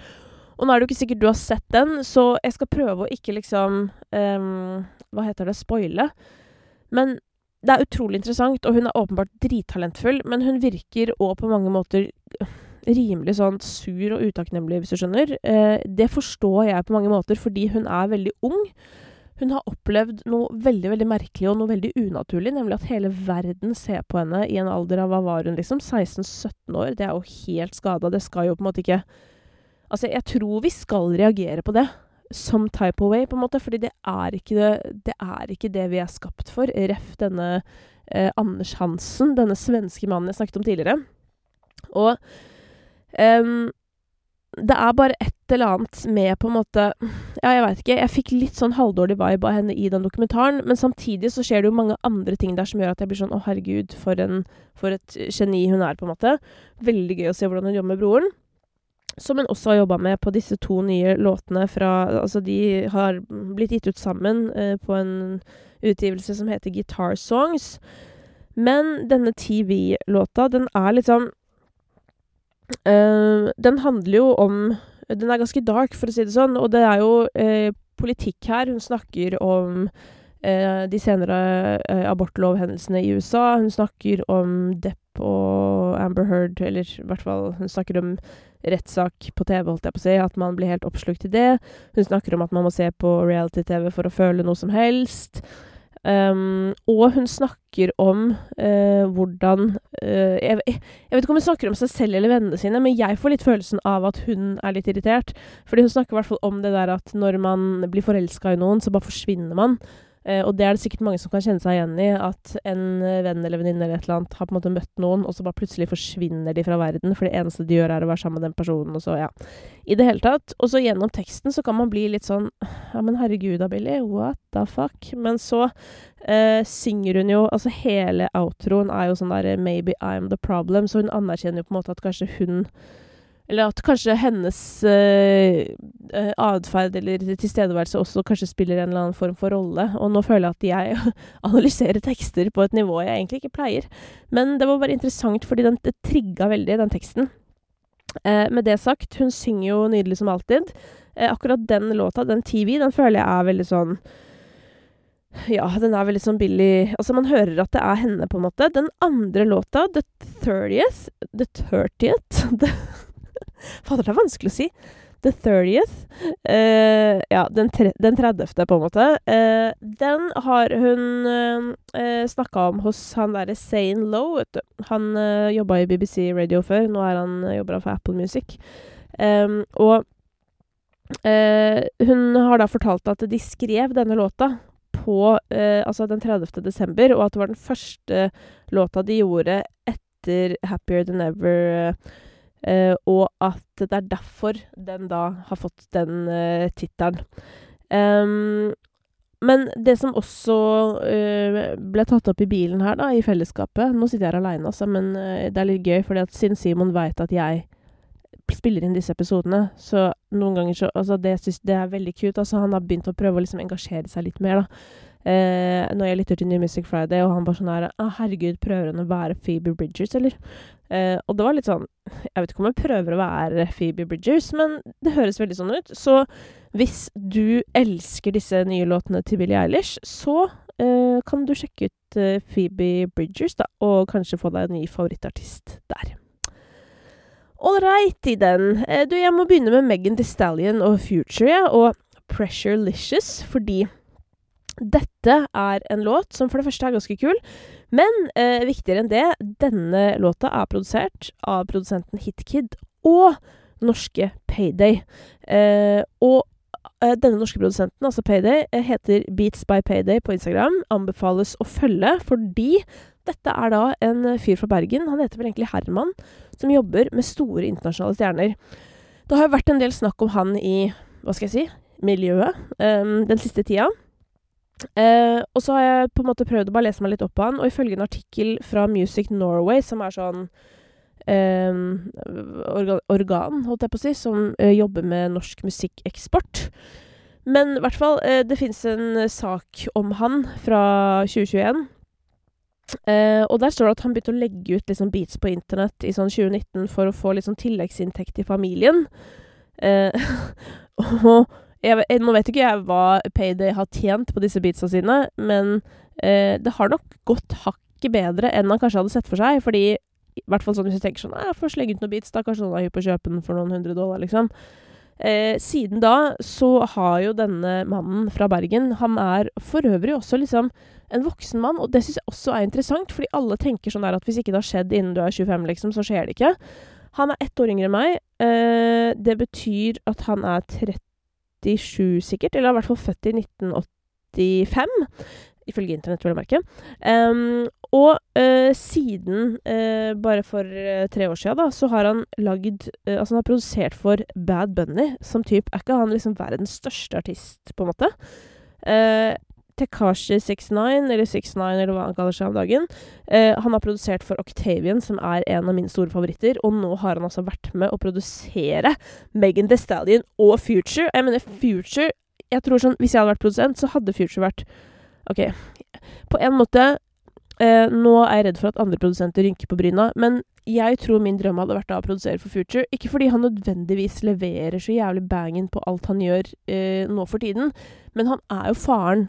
[0.57, 3.05] Og nå er det jo ikke sikkert du har sett den, så jeg skal prøve
[3.05, 5.57] å ikke liksom um, Hva heter det?
[5.57, 6.09] Spoile.
[6.93, 7.17] Men
[7.65, 11.71] det er utrolig interessant, og hun er åpenbart drittalentfull, men hun virker òg på mange
[11.73, 12.09] måter
[12.87, 15.35] rimelig sånn sur og utakknemlig, hvis du skjønner.
[15.43, 18.61] Eh, det forstår jeg på mange måter, fordi hun er veldig ung.
[19.41, 23.75] Hun har opplevd noe veldig veldig merkelig og noe veldig unaturlig, nemlig at hele verden
[23.77, 25.81] ser på henne i en alder av hva var hun, liksom?
[25.83, 26.95] 16-17 år.
[26.97, 28.13] Det er jo helt skada.
[28.13, 29.03] Det skal jo på en måte ikke
[29.87, 31.87] Altså, jeg tror vi skal reagere på det
[32.35, 34.71] som type of way, på en måte, fordi det er ikke det,
[35.07, 36.67] det, er ikke det vi er skapt for.
[36.67, 37.61] Ref denne
[38.11, 40.99] eh, Anders Hansen, denne svenske mannen jeg snakket om tidligere.
[41.95, 42.17] Og
[43.17, 43.69] Um,
[44.57, 46.83] det er bare et eller annet med på en måte
[47.43, 47.97] Ja, jeg veit ikke.
[47.99, 51.61] Jeg fikk litt sånn halvdårlig vibe av henne i den dokumentaren, men samtidig så skjer
[51.61, 54.19] det jo mange andre ting der som gjør at jeg blir sånn Å, herregud, for,
[54.19, 54.43] en,
[54.77, 56.35] for et geni hun er, på en måte.
[56.83, 58.29] Veldig gøy å se hvordan hun jobber med broren.
[59.17, 63.21] Som hun også har jobba med på disse to nye låtene fra Altså, de har
[63.29, 65.41] blitt gitt ut sammen eh, på en
[65.81, 67.79] utgivelse som heter Guitar Songs.
[68.55, 71.31] Men denne TV-låta, den er liksom
[72.85, 74.75] eh, den handler jo om
[75.09, 78.49] Den er ganske dark, for å si det sånn, og det er jo eh, politikk
[78.51, 78.67] her.
[78.67, 83.55] Hun snakker om uh, de senere abortlovhendelsene i USA.
[83.55, 88.17] Hun snakker om Depp og Amber Heard, eller i hvert fall hun snakker om
[88.65, 91.49] rettssak på TV, holdt jeg på å si, at man blir helt oppslukt i det.
[91.97, 95.43] Hun snakker om at man må se på reality-TV for å føle noe som helst.
[96.07, 98.29] Um, og hun snakker om
[98.61, 100.79] uh, hvordan uh, jeg, jeg,
[101.11, 103.43] vet ikke om hun snakker om seg selv eller vennene sine, men jeg får litt
[103.43, 105.33] følelsen av at hun er litt irritert.
[105.67, 108.61] Fordi hun snakker i hvert fall om det der at når man blir forelska i
[108.61, 109.79] noen, så bare forsvinner man.
[110.27, 112.83] Eh, og det er det sikkert mange som kan kjenne seg igjen i, at en
[112.99, 115.35] eh, venn eller venninne eller et eller annet har på en måte møtt noen, og
[115.35, 118.23] så bare plutselig forsvinner de fra verden, for det eneste de gjør, er å være
[118.25, 119.29] sammen med den personen, og så, ja.
[119.87, 120.51] I det hele tatt.
[120.59, 122.49] Og så gjennom teksten så kan man bli litt sånn
[122.91, 125.13] Ja, men herregud da, Billy, what the fuck?
[125.15, 125.69] Men så
[126.27, 130.91] eh, synger hun jo Altså, hele outroen er jo sånn der Maybe I'm the problem,
[130.91, 132.65] så hun anerkjenner jo på en måte at kanskje hun
[133.47, 139.37] eller at kanskje hennes uh, atferd eller tilstedeværelse også kanskje spiller en eller annen form
[139.39, 139.87] for rolle.
[140.01, 141.15] Og nå føler jeg at jeg
[141.47, 143.87] analyserer tekster på et nivå jeg egentlig ikke pleier.
[144.35, 147.31] Men det var bare interessant, fordi den, det trigga veldig, den teksten.
[148.25, 150.75] Uh, med det sagt, hun synger jo nydelig som alltid.
[151.15, 153.99] Uh, akkurat den låta, den TV, den føler jeg er veldig sånn
[155.51, 158.47] ja, den er veldig sånn billig Altså, man hører at det er henne, på en
[158.47, 158.71] måte.
[158.73, 160.01] Den andre låta, The
[160.41, 162.97] 30th The 30th?
[163.83, 164.71] Fader, det er vanskelig å si.
[165.25, 166.05] The 30th.
[166.49, 169.07] Uh, ja, den, den 30., på en måte.
[169.25, 174.61] Uh, den har hun uh, eh, snakka om hos han derre Zane Lowe, vet du.
[174.91, 176.85] Han uh, jobba i BBC Radio før.
[176.91, 178.59] Nå er han, jobber han for Apple Music.
[179.17, 180.05] Um, og
[181.07, 184.49] hun har da fortalt at de skrev denne låta
[184.91, 186.59] på altså den 30.
[186.65, 188.25] desember, og at det var den første
[188.75, 191.93] låta de gjorde etter Happier Than Ever.
[191.95, 192.26] Uh,
[193.07, 197.21] og at det er derfor den da har fått den uh, tittelen.
[199.37, 200.57] Men det som også
[200.97, 204.67] uh, ble tatt opp i bilen her, da, i fellesskapet Nå sitter jeg her aleine,
[204.67, 207.67] altså, men det er litt gøy, fordi at siden Simon veit at jeg
[208.53, 212.39] spiller inn disse episodene, så noen ganger så Altså, det synes, det er veldig cute.
[212.39, 214.81] Altså, han har begynt å prøve å liksom engasjere seg litt mer, da.
[215.27, 218.61] Uh, når jeg lytter til New Music Friday, og han bare sånn her ah, 'Herregud,
[218.63, 220.37] prøver han å være Phoebe Bridgers, eller?'
[220.89, 224.05] Eh, og det var litt sånn Jeg vet ikke om jeg prøver å være Phoebe
[224.07, 225.91] Bridgers, men det høres veldig sånn ut.
[225.91, 226.21] Så
[226.77, 230.45] hvis du elsker disse nye låtene til Billie Eilish, så
[230.79, 234.85] eh, kan du sjekke ut eh, Phoebe Bridgers, da, og kanskje få deg en ny
[234.87, 236.15] favorittartist der.
[237.57, 238.83] Ålreit i den.
[239.09, 241.97] Du, jeg må begynne med Megan Thee Stallion og Future, ja, og
[242.29, 243.87] Pressurelicious, fordi
[244.81, 247.37] dette er en låt som for det første er ganske kul,
[247.95, 249.25] men eh, viktigere enn det,
[249.61, 252.75] denne låta er produsert av produsenten Hitkid
[253.07, 253.37] og
[253.83, 255.01] norske Payday.
[255.47, 256.41] Eh, og
[257.03, 260.81] eh, denne norske produsenten, altså Payday, eh, heter Beats by Payday på Instagram.
[260.93, 262.81] Anbefales å følge, fordi
[263.27, 266.13] dette er da en fyr fra Bergen, han heter vel egentlig Herman,
[266.57, 268.55] som jobber med store internasjonale stjerner.
[269.27, 270.89] Det har jo vært en del snakk om han i,
[271.25, 271.65] hva skal jeg si,
[272.07, 273.89] miljøet um, den siste tida.
[274.93, 277.33] Uh, og så har jeg på en måte prøvd å bare lese meg litt opp
[277.37, 280.45] på han, og ifølge en artikkel fra Music Norway, som er sånn
[281.25, 281.81] um,
[282.75, 286.67] organ, organ, holdt jeg på å si, som uh, jobber med norsk musikkeksport.
[287.47, 290.81] Men i hvert fall, uh, det fins en sak om han fra
[291.25, 291.87] 2021
[292.87, 296.05] Uh, og der står det at han begynte å legge ut liksom, beats på internett
[296.07, 299.03] i sånn 2019 for å få liksom, tilleggsinntekt i familien.
[299.83, 300.15] Uh,
[301.03, 301.51] og
[301.85, 305.77] jeg, nå vet ikke jeg hva Payday har tjent på disse beatsa sine, men
[306.23, 309.61] eh, det har nok gått hakket bedre enn han kanskje hadde sett for seg.
[309.65, 309.85] Fordi,
[310.37, 312.43] i hvert fall sånn hvis du tenker sånn Jeg får slenge ut noen beats, da
[312.45, 314.51] kanskje noen er hypp på å kjøpe den for noen hundre dollar, liksom.
[315.57, 320.69] siden da så har jo denne mannen fra Bergen Han er for øvrig også liksom
[321.09, 324.17] en voksen mann, og det syns jeg også er interessant, fordi alle tenker sånn der
[324.17, 326.53] at hvis ikke det har skjedd innen du er 25, liksom, så skjer det ikke.
[327.17, 328.17] Han er ett år yngre enn meg.
[328.43, 330.65] Eh, det betyr at han er
[331.67, 334.95] 37, sikkert, eller i hvert fall født i 1985.
[335.67, 336.61] Ifølge internett, vil jeg merke.
[337.03, 342.23] Um, og uh, siden, uh, bare for uh, tre år siden, da, så har han
[342.39, 346.79] lagd Altså, han har produsert for Bad Bunny, som type Er ikke han liksom verdens
[346.79, 348.11] største artist, på en måte?
[349.77, 352.87] Uh, Tekashi 69, eller 69, eller hva han kaller seg om dagen.
[353.27, 356.95] Eh, han har produsert for Octavian, som er en av mine store favoritter, og nå
[356.97, 358.95] har han altså vært med å produsere
[359.33, 361.09] Megan Thee Stallion og Future.
[361.13, 362.11] Jeg mener, Future
[362.51, 364.63] Jeg tror sånn, Hvis jeg hadde vært produsent, så hadde Future vært
[365.29, 365.51] OK.
[366.31, 366.97] På en måte
[367.59, 371.19] eh, Nå er jeg redd for at andre produsenter rynker på bryna, men jeg tror
[371.19, 372.85] min drøm hadde vært å produsere for Future.
[372.91, 377.43] Ikke fordi han nødvendigvis leverer så jævlig bangen på alt han gjør eh, nå for
[377.43, 377.73] tiden,
[378.15, 379.27] men han er jo faren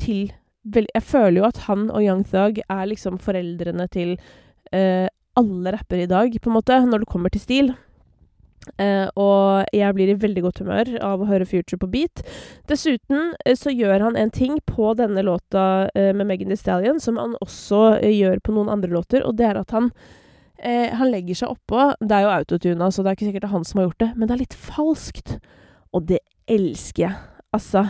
[0.00, 0.32] til
[0.64, 4.14] Jeg føler jo at han og Young Thug er liksom foreldrene til
[4.74, 7.72] uh, alle rappere i dag, på en måte, når det kommer til stil.
[8.78, 12.22] Uh, og jeg blir i veldig godt humør av å høre Future på beat.
[12.70, 17.02] Dessuten uh, så gjør han en ting på denne låta uh, med Megan Thee Stallion
[17.02, 19.94] som han også gjør på noen andre låter, og det er at han
[20.62, 23.54] han legger seg oppå Det er jo autotuna, så det er ikke sikkert det er
[23.56, 25.32] han som har gjort det, men det er litt falskt.
[25.90, 27.16] Og det elsker jeg.
[27.50, 27.82] Altså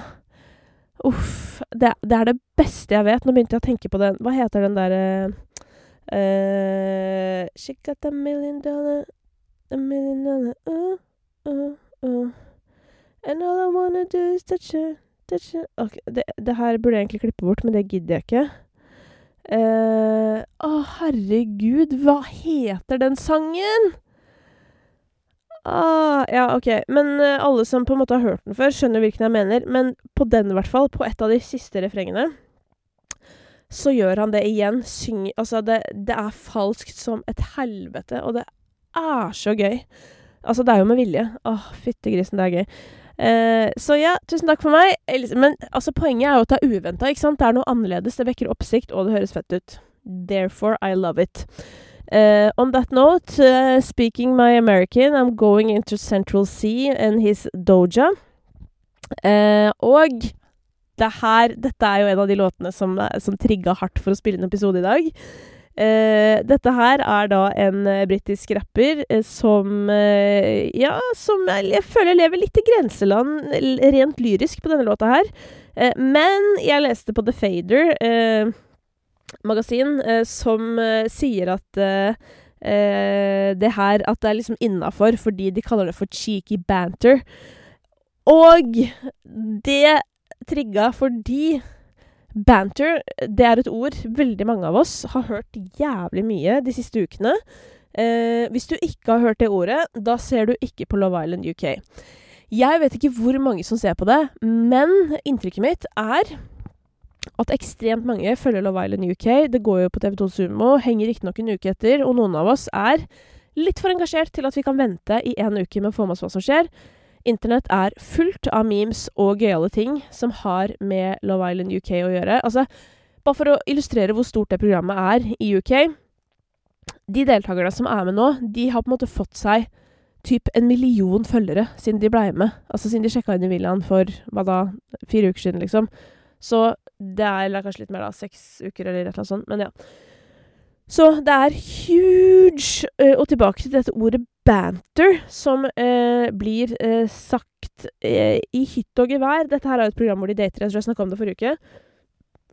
[1.05, 1.63] Uff.
[1.71, 3.25] Det, det, er det beste jeg vet.
[3.25, 5.35] Nå begynte jeg å tenke på den Hva heter den derre uh,
[6.15, 9.05] uh, She got a million dollar
[9.73, 10.97] A million dollar uh,
[11.49, 11.75] uh,
[12.07, 12.31] uh.
[13.25, 14.97] And all I wanna do is touch her,
[15.31, 18.25] touch her okay, det, det, her burde jeg egentlig klippe bort, men det gidder jeg
[18.27, 18.43] ikke.
[19.55, 19.61] Å,
[20.67, 23.93] uh, herregud, hva heter den sangen?
[25.63, 26.67] Ah, ja, OK.
[26.89, 29.67] Men uh, alle som på en måte har hørt den før, skjønner hvilken jeg mener.
[29.71, 32.31] Men på den, i hvert fall, på et av de siste refrengene,
[33.73, 34.83] så gjør han det igjen.
[34.87, 38.45] Syng, altså, det, det, er falskt som et helvete, og det
[38.99, 39.79] er så gøy.
[40.43, 41.29] Altså, det er jo med vilje.
[41.47, 42.67] Åh, fyttegrisen, det er gøy.
[43.23, 44.97] Uh, så ja, tusen takk for meg.
[45.39, 47.15] Men altså, poenget er jo at det er uventa?
[47.15, 49.79] Det er noe annerledes, det vekker oppsikt, og det høres fett ut.
[50.03, 51.47] Therefore, I love it.
[52.11, 57.49] Uh, on that note, uh, speaking my American, I'm going into Central Sea and his
[57.55, 58.11] doja.
[59.25, 60.33] Uh, og
[60.99, 64.19] det her, dette er jo en av de låtene som, som trigga hardt for å
[64.19, 65.11] spille en episode i dag.
[65.73, 72.61] dette her er da en britisk rapper som Ja, som jeg, jeg, føler lever litt
[72.61, 73.49] i grenseland
[73.81, 75.33] rent lyrisk på denne låta her.
[75.97, 77.95] men jeg leste på The Fader
[79.45, 82.15] magasin eh, som eh, sier at eh,
[82.63, 87.25] det her At det er liksom innafor fordi de kaller det for cheeky banter.
[88.23, 88.77] Og
[89.67, 89.99] det
[90.47, 91.59] trigga fordi
[92.47, 97.03] banter, det er et ord veldig mange av oss har hørt jævlig mye de siste
[97.03, 97.35] ukene.
[97.99, 101.45] Eh, hvis du ikke har hørt det ordet, da ser du ikke på Love Island
[101.51, 101.83] UK.
[102.53, 106.37] Jeg vet ikke hvor mange som ser på det, men inntrykket mitt er
[107.39, 109.29] at ekstremt mange følger Love Island UK.
[109.53, 112.69] Det går jo på TV2 Sumo, henger riktignok en uke etter, og noen av oss
[112.73, 113.07] er
[113.59, 116.17] litt for engasjert til at vi kan vente i en uke med å få med
[116.17, 116.71] oss hva som skjer.
[117.29, 122.11] Internett er fullt av memes og gøyale ting som har med Love Island UK å
[122.11, 122.41] gjøre.
[122.43, 122.65] Altså,
[123.23, 125.93] bare for å illustrere hvor stort det programmet er i UK
[127.07, 129.69] De deltakerne som er med nå, de har på en måte fått seg
[130.27, 132.51] typ en million følgere siden de blei med.
[132.71, 134.59] Altså siden de sjekka inn i villaen for hva da,
[135.11, 135.89] fire uker siden, liksom.
[136.43, 138.15] Så det er eller kanskje litt mer, da.
[138.15, 139.49] Seks uker eller et eller annet sånt.
[139.51, 139.71] Men ja.
[140.93, 147.07] Så det er huge uh, Og tilbake til dette ordet banter, som uh, blir uh,
[147.09, 147.49] sagt
[148.03, 149.47] i hytt og gevær.
[149.51, 150.65] Dette her er jo et program hvor de dater.
[150.65, 151.55] Jeg tror jeg snakka om det forrige uke.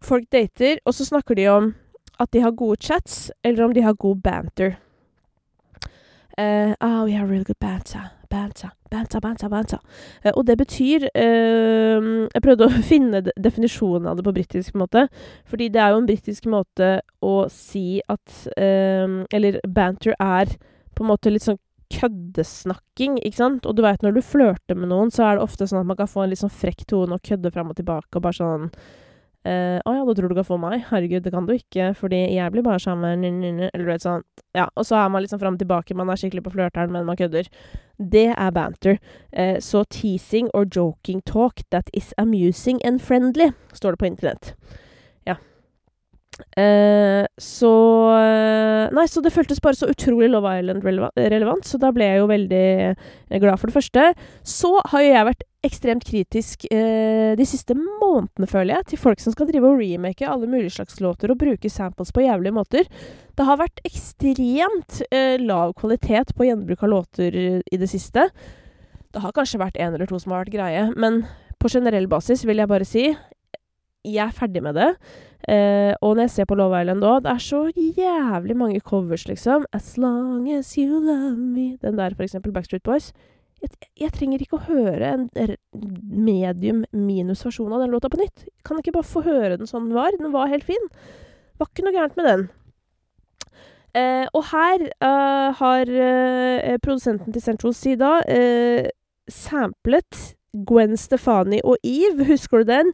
[0.06, 1.72] Folk dater, og så snakker de om
[2.20, 4.78] at de har gode chats, eller om de har god banter.
[6.40, 8.10] Oh, we have really good banter.
[8.30, 9.50] Banter, banter, banter.
[9.50, 9.80] banter.
[10.26, 15.08] Uh, og det betyr eh, Jeg prøvde å finne definisjonen av det på britisk måte.
[15.50, 20.52] Fordi det er jo en britisk måte å si at Eller banter er
[20.96, 23.66] på en måte litt sånn køddesnakking, ikke sant?
[23.66, 25.98] Og du veit når du flørter med noen, så er det ofte sånn at man
[25.98, 28.68] kan få en litt sånn frekk tone og kødde fram og tilbake og bare sånn
[29.48, 32.36] Uh, 'Å ja, da tror du kan få meg?' Herregud, det kan du ikke, fordi
[32.36, 34.24] jeg blir bare sammen Eller du vet sånn.
[34.54, 37.06] Ja, og så er man liksom fram og tilbake, man er skikkelig på flørteren, men
[37.06, 37.48] man kødder.
[37.98, 39.00] Det er banter.
[39.32, 44.56] Uh, så teasing or joking talk that is amusing and friendly, står det på internett.
[45.26, 45.36] Ja.
[46.58, 47.74] Uh, så
[48.96, 53.40] Nei, så det føltes bare så utrolig Love Island-relevant, så da ble jeg jo veldig
[53.44, 54.06] glad for det første.
[54.48, 59.20] Så har jo jeg vært ekstremt kritisk eh, de siste månedene, føler jeg, til folk
[59.20, 62.88] som skal drive og remake alle mulige slags låter og bruke samples på jævlige måter.
[63.36, 68.30] Det har vært ekstremt eh, lav kvalitet på gjenbruk av låter i det siste.
[69.10, 71.26] Det har kanskje vært en eller to som har vært greie, men
[71.60, 73.10] på generell basis vil jeg bare si
[74.08, 74.94] jeg er ferdig med det.
[75.48, 79.28] Eh, og når jeg ser på Love Island òg, det er så jævlig mange covers,
[79.28, 79.66] liksom.
[79.74, 81.78] As long as you love me.
[81.82, 83.14] Den der, for eksempel, Backstreet Boys
[83.60, 85.26] jeg, jeg, trenger ikke å høre en
[86.00, 88.46] medium minus versjon av den låta på nytt.
[88.48, 90.16] Jeg kan ikke bare få høre den sånn den var.
[90.16, 90.90] Den var helt fin.
[91.60, 92.48] Var ikke noe gærent med den.
[93.90, 98.86] Uh, og her uh, har uh, produsenten til Central Sea da uh,
[99.34, 100.20] samplet
[100.70, 102.94] Gwen Stefani og Eve, husker du den?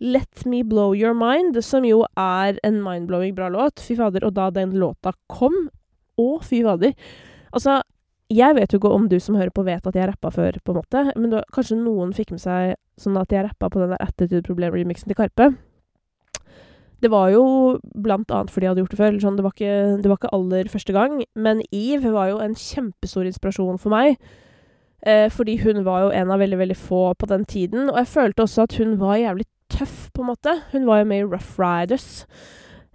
[0.00, 3.80] Let Me Blow Your Mind, som jo er en mindblowing bra låt.
[3.80, 4.26] Fy fader.
[4.26, 5.66] Og da den låta kom
[6.16, 6.94] Å, fy fader.
[7.52, 7.82] Altså,
[8.32, 10.72] jeg vet jo ikke om du som hører på, vet at jeg rappa før, på
[10.72, 13.92] en måte, men da, kanskje noen fikk med seg sånn at jeg rappa på den
[13.92, 15.50] der Attitude Problem-remixen til Karpe.
[17.04, 17.44] Det var jo
[17.92, 19.18] blant annet fordi jeg hadde gjort det før.
[19.20, 21.20] Sånn, det, var ikke, det, var ikke, aller første gang.
[21.36, 24.16] Men Eve var jo en kjempestor inspirasjon for meg.
[25.06, 27.90] Eh, fordi hun var jo en av veldig, veldig få på den tiden.
[27.92, 30.52] Og jeg følte også at hun var jævlig tøff, på en måte.
[30.72, 32.24] Hun var jo med i Rough Riders.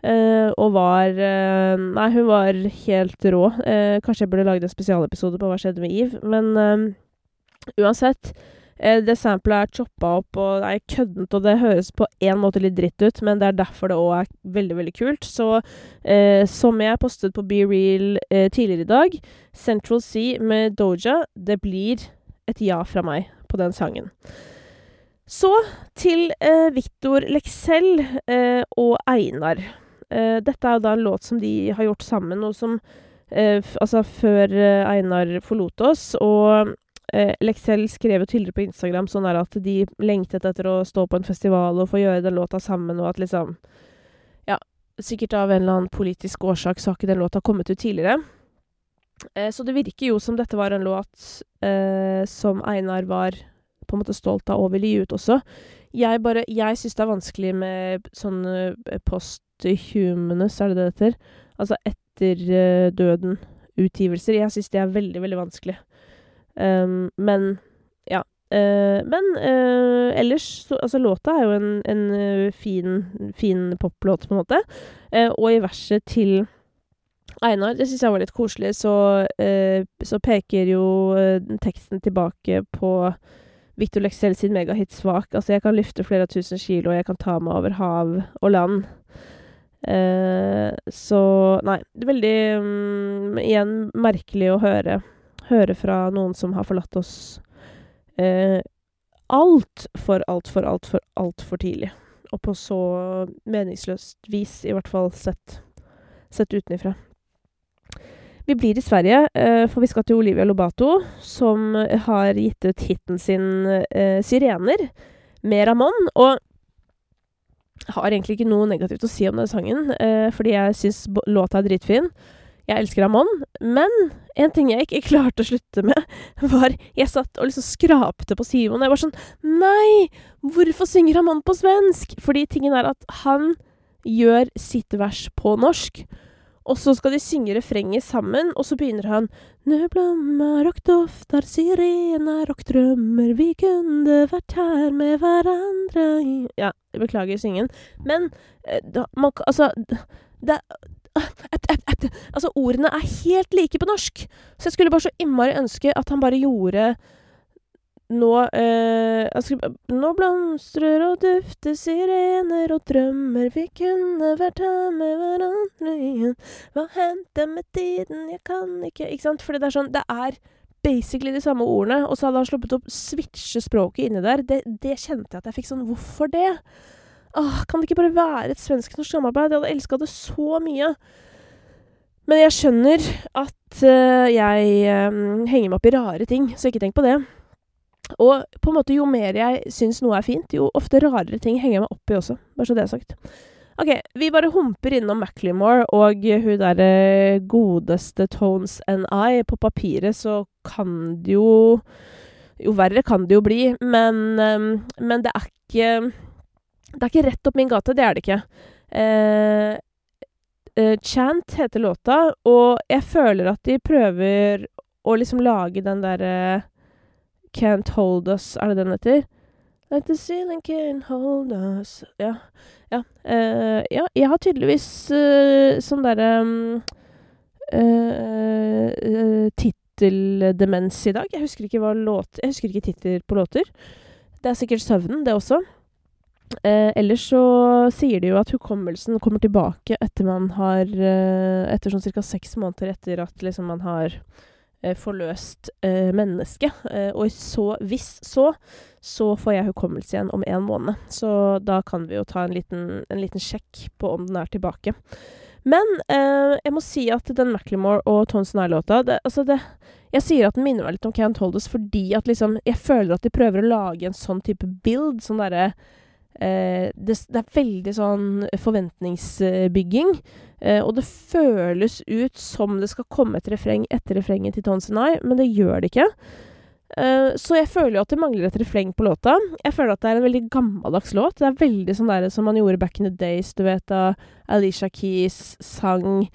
[0.01, 2.57] Uh, og var uh, Nei, hun var
[2.87, 3.43] helt rå.
[3.61, 6.21] Uh, kanskje jeg burde lagd en spesialepisode på hva skjedde med Eve.
[6.25, 6.95] Men
[7.77, 8.33] uansett.
[8.81, 12.73] det samplet er choppa opp og er køddent, og det høres på én måte litt
[12.73, 15.27] dritt ut, men det er derfor det òg er veldig, veldig kult.
[15.27, 15.59] Så
[16.49, 18.17] som jeg postet på Be Real
[18.49, 19.19] tidligere i dag,
[19.53, 22.01] Central Sea med Doja, det blir
[22.49, 24.09] et ja fra meg på den sangen.
[25.31, 25.51] Så
[25.95, 26.27] til
[26.75, 28.01] Victor Leksell
[28.75, 29.61] og Einar.
[30.11, 33.59] Eh, dette er jo da en låt som de har gjort sammen, og som uh,
[33.79, 36.75] Altså, før uh, Einar forlot oss, og
[37.11, 41.25] Leksell skrev jo tidligere på Instagram sånn at de lengtet etter å stå på en
[41.27, 43.57] festival og få gjøre den låta sammen, og at liksom
[44.47, 44.55] Ja,
[44.95, 48.15] sikkert av en eller annen politisk årsak så har ikke den låta kommet ut tidligere.
[49.51, 51.43] så det virker jo som dette var en låt
[52.31, 53.35] som Einar var
[53.91, 55.41] på en måte stolt av og vil gi ut også.
[55.93, 58.43] Jeg bare Jeg syns det er vanskelig med sånn
[59.05, 61.17] post Humanus, er det det heter?
[61.59, 64.39] Altså etter uh, døden-utgivelser.
[64.39, 65.77] Jeg syns det er veldig, veldig vanskelig.
[66.55, 67.57] Um, men
[68.09, 68.23] ja.
[68.51, 74.33] Uh, men uh, ellers så Altså, låta er jo en, en fin, fin poplåt, på
[74.33, 74.63] en måte.
[75.37, 76.45] og i verset til
[77.41, 79.25] Einar, det syns jeg var litt koselig, så,
[80.03, 81.15] så peker jo
[81.63, 83.13] teksten tilbake på
[83.81, 85.33] Victor Lexell sin megahit 'Svak'.
[85.33, 88.51] Altså, jeg kan løfte flere tusen kilo, og jeg kan ta meg over hav og
[88.51, 88.83] land.
[89.87, 91.21] Eh, så
[91.65, 94.99] nei, det er veldig um, Igjen merkelig å høre,
[95.49, 97.41] høre fra noen som har forlatt oss
[98.21, 98.61] eh,
[99.33, 101.89] altfor, altfor, altfor, altfor tidlig.
[102.31, 102.81] Og på så
[103.49, 105.63] meningsløst vis, i hvert fall sett,
[106.29, 106.93] sett utenifra.
[108.51, 111.71] Vi blir i Sverige, eh, for vi skal til Olivia Lobato, som
[112.03, 114.89] har gitt ut hiten sin eh, 'Sirener'
[115.41, 116.09] med Ramón.
[116.19, 116.35] Og
[117.95, 121.61] har egentlig ikke noe negativt å si om den sangen, eh, fordi jeg syns låta
[121.61, 122.09] er dritfin.
[122.67, 123.29] Jeg elsker Ramón.
[123.61, 123.87] Men
[124.35, 126.03] en ting jeg ikke klarte å slutte med,
[126.41, 129.15] var Jeg satt og liksom skrapte på Simon, og jeg var sånn
[129.61, 130.09] Nei!
[130.43, 132.19] Hvorfor synger Ramón på svensk?
[132.19, 133.53] Fordi tingen er at han
[134.03, 136.03] gjør sitt vers på norsk.
[136.71, 139.27] Og så skal de synge refrenget sammen, og så begynner han
[139.67, 146.05] Nå blommer og dofter sirener og drømmer, vi kunne vært her med hverandre
[146.57, 147.67] Ja, jeg beklager syngen.
[148.07, 148.31] Men
[148.87, 149.71] da, man, altså
[150.41, 150.61] det,
[152.31, 154.23] Altså, ordene er helt like på norsk.
[154.57, 156.93] Så jeg skulle bare så innmari ønske at han bare gjorde
[158.11, 165.17] nå eh, skal, Nå blomstrer og dufter sirener og drømmer, vi kunne vært her med
[165.21, 166.35] hverandre igjen.
[166.75, 169.45] Hva hendte med tiden, jeg kan ikke Ikke sant?
[169.45, 170.39] Fordi det er sånn Det er
[170.81, 174.41] basically de samme ordene, og så hadde han sluppet opp switche språket inni der.
[174.41, 176.55] Det, det kjente jeg at jeg fikk sånn Hvorfor det?
[177.37, 179.53] Åh, kan det ikke bare være et svensk-norsk samarbeid?
[179.53, 180.95] Jeg hadde elska det så mye.
[182.29, 183.05] Men jeg skjønner
[183.39, 187.19] at uh, jeg um, henger meg opp i rare ting, så ikke tenk på det.
[188.19, 191.59] Og på en måte, jo mer jeg syns noe er fint, jo ofte rarere ting
[191.61, 192.37] henger jeg meg opp i også.
[192.57, 193.15] Bare så det er sagt.
[193.81, 199.41] OK, vi bare humper innom Macclemore og hun derre godeste Tones and I.
[199.47, 201.79] På papiret så kan det jo
[202.61, 204.65] Jo verre kan det jo bli, men, um,
[205.01, 206.11] men det er ikke
[206.91, 208.37] det er ikke rett opp min gate, det er det ikke.
[209.01, 209.77] Eh,
[210.75, 214.67] eh, Chant heter låta, og jeg føler at de prøver
[215.01, 216.67] å liksom lage den derre uh,
[217.57, 219.23] Can't Hold Us, er det den heter?
[219.91, 222.35] Like the ceiling can't hold us Ja.
[222.91, 226.81] Ja, uh, ja jeg har tydeligvis uh, sånn derre um,
[229.59, 231.27] Titteldemens i dag.
[231.31, 231.79] Jeg husker ikke
[232.67, 233.67] ikke titler på låter.
[234.43, 235.61] Det er sikkert søvnen, det også.
[236.67, 237.43] Eh, ellers så
[237.95, 242.23] sier de jo at hukommelsen kommer tilbake etter man har eh, Etter sånn ca.
[242.25, 244.17] seks måneder etter at liksom man har
[244.97, 246.85] forløst eh, mennesket.
[246.91, 248.51] Eh, og så, hvis så,
[249.01, 250.97] så får jeg hukommelse igjen om en måned.
[251.13, 254.51] Så da kan vi jo ta en liten, en liten sjekk på om den er
[254.51, 254.95] tilbake.
[255.63, 259.45] Men eh, jeg må si at den Macclemore og Tons Eye-låta Altså,
[260.09, 262.81] Jeg sier at den minner meg litt om Can't Hold Us fordi at liksom Jeg
[262.81, 265.21] føler at de prøver å lage en sånn type build.
[265.21, 265.75] Sånn derre Eh,
[266.39, 268.29] det, det, er veldig sånn
[268.63, 270.15] forventningsbygging.
[270.61, 274.91] Eh, og det føles ut som det skal komme et refreng etter refrenget til Tons
[274.91, 276.07] and I, men det gjør det ikke.
[277.01, 279.33] Eh, så jeg føler jo at det mangler et refreng på låta.
[279.63, 281.39] Jeg føler at det er en veldig gammeldags låt.
[281.41, 284.11] Det er veldig sånn der som man gjorde back in the days, du vet da
[284.51, 286.27] Alicia Keys sang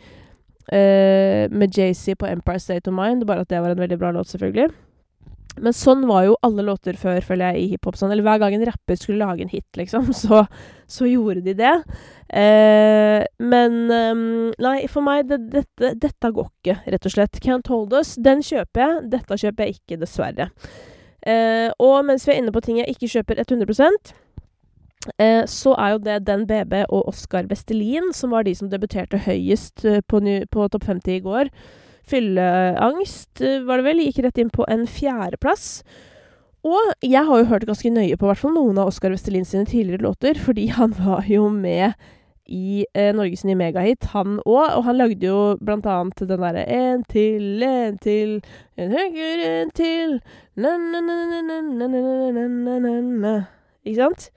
[0.73, 4.11] eh, med JC på Empire State of Mind, bare at det var en veldig bra
[4.17, 4.73] låt, selvfølgelig.
[5.63, 7.97] Men sånn var jo alle låter før, føler jeg, i hiphop.
[7.99, 8.13] Sånn.
[8.13, 10.43] Eller hver gang en rapper skulle lage en hit, liksom, så,
[10.91, 11.77] så gjorde de det.
[12.29, 14.27] Eh, men um,
[14.63, 17.41] Nei, for meg, det, dette, dette går ikke, rett og slett.
[17.45, 19.09] Can't Hold Us, den kjøper jeg.
[19.17, 20.51] Dette kjøper jeg ikke, dessverre.
[21.27, 23.73] Eh, og mens vi er inne på ting jeg ikke kjøper 100
[25.19, 29.19] eh, så er jo det Den BB og Oskar Vestelin som var de som debuterte
[29.25, 31.51] høyest eh, på, på Topp 50 i går.
[32.07, 35.83] Fylleangst, eh, var det vel, gikk rett inn på en fjerdeplass.
[36.67, 39.67] Og jeg har jo hørt ganske nøye på hvert fall noen av Oskar Vestelin sine
[39.67, 41.93] tidligere låter, fordi han var jo med
[42.47, 44.77] i eh, Norges nye megahit, han òg.
[44.79, 48.43] Og han lagde jo blant annet den derre En til, en til,
[48.79, 50.21] en høyere, en til
[50.57, 53.35] Na-na-na-na-na-na-na-na-na-na
[53.85, 54.31] Ikke sant?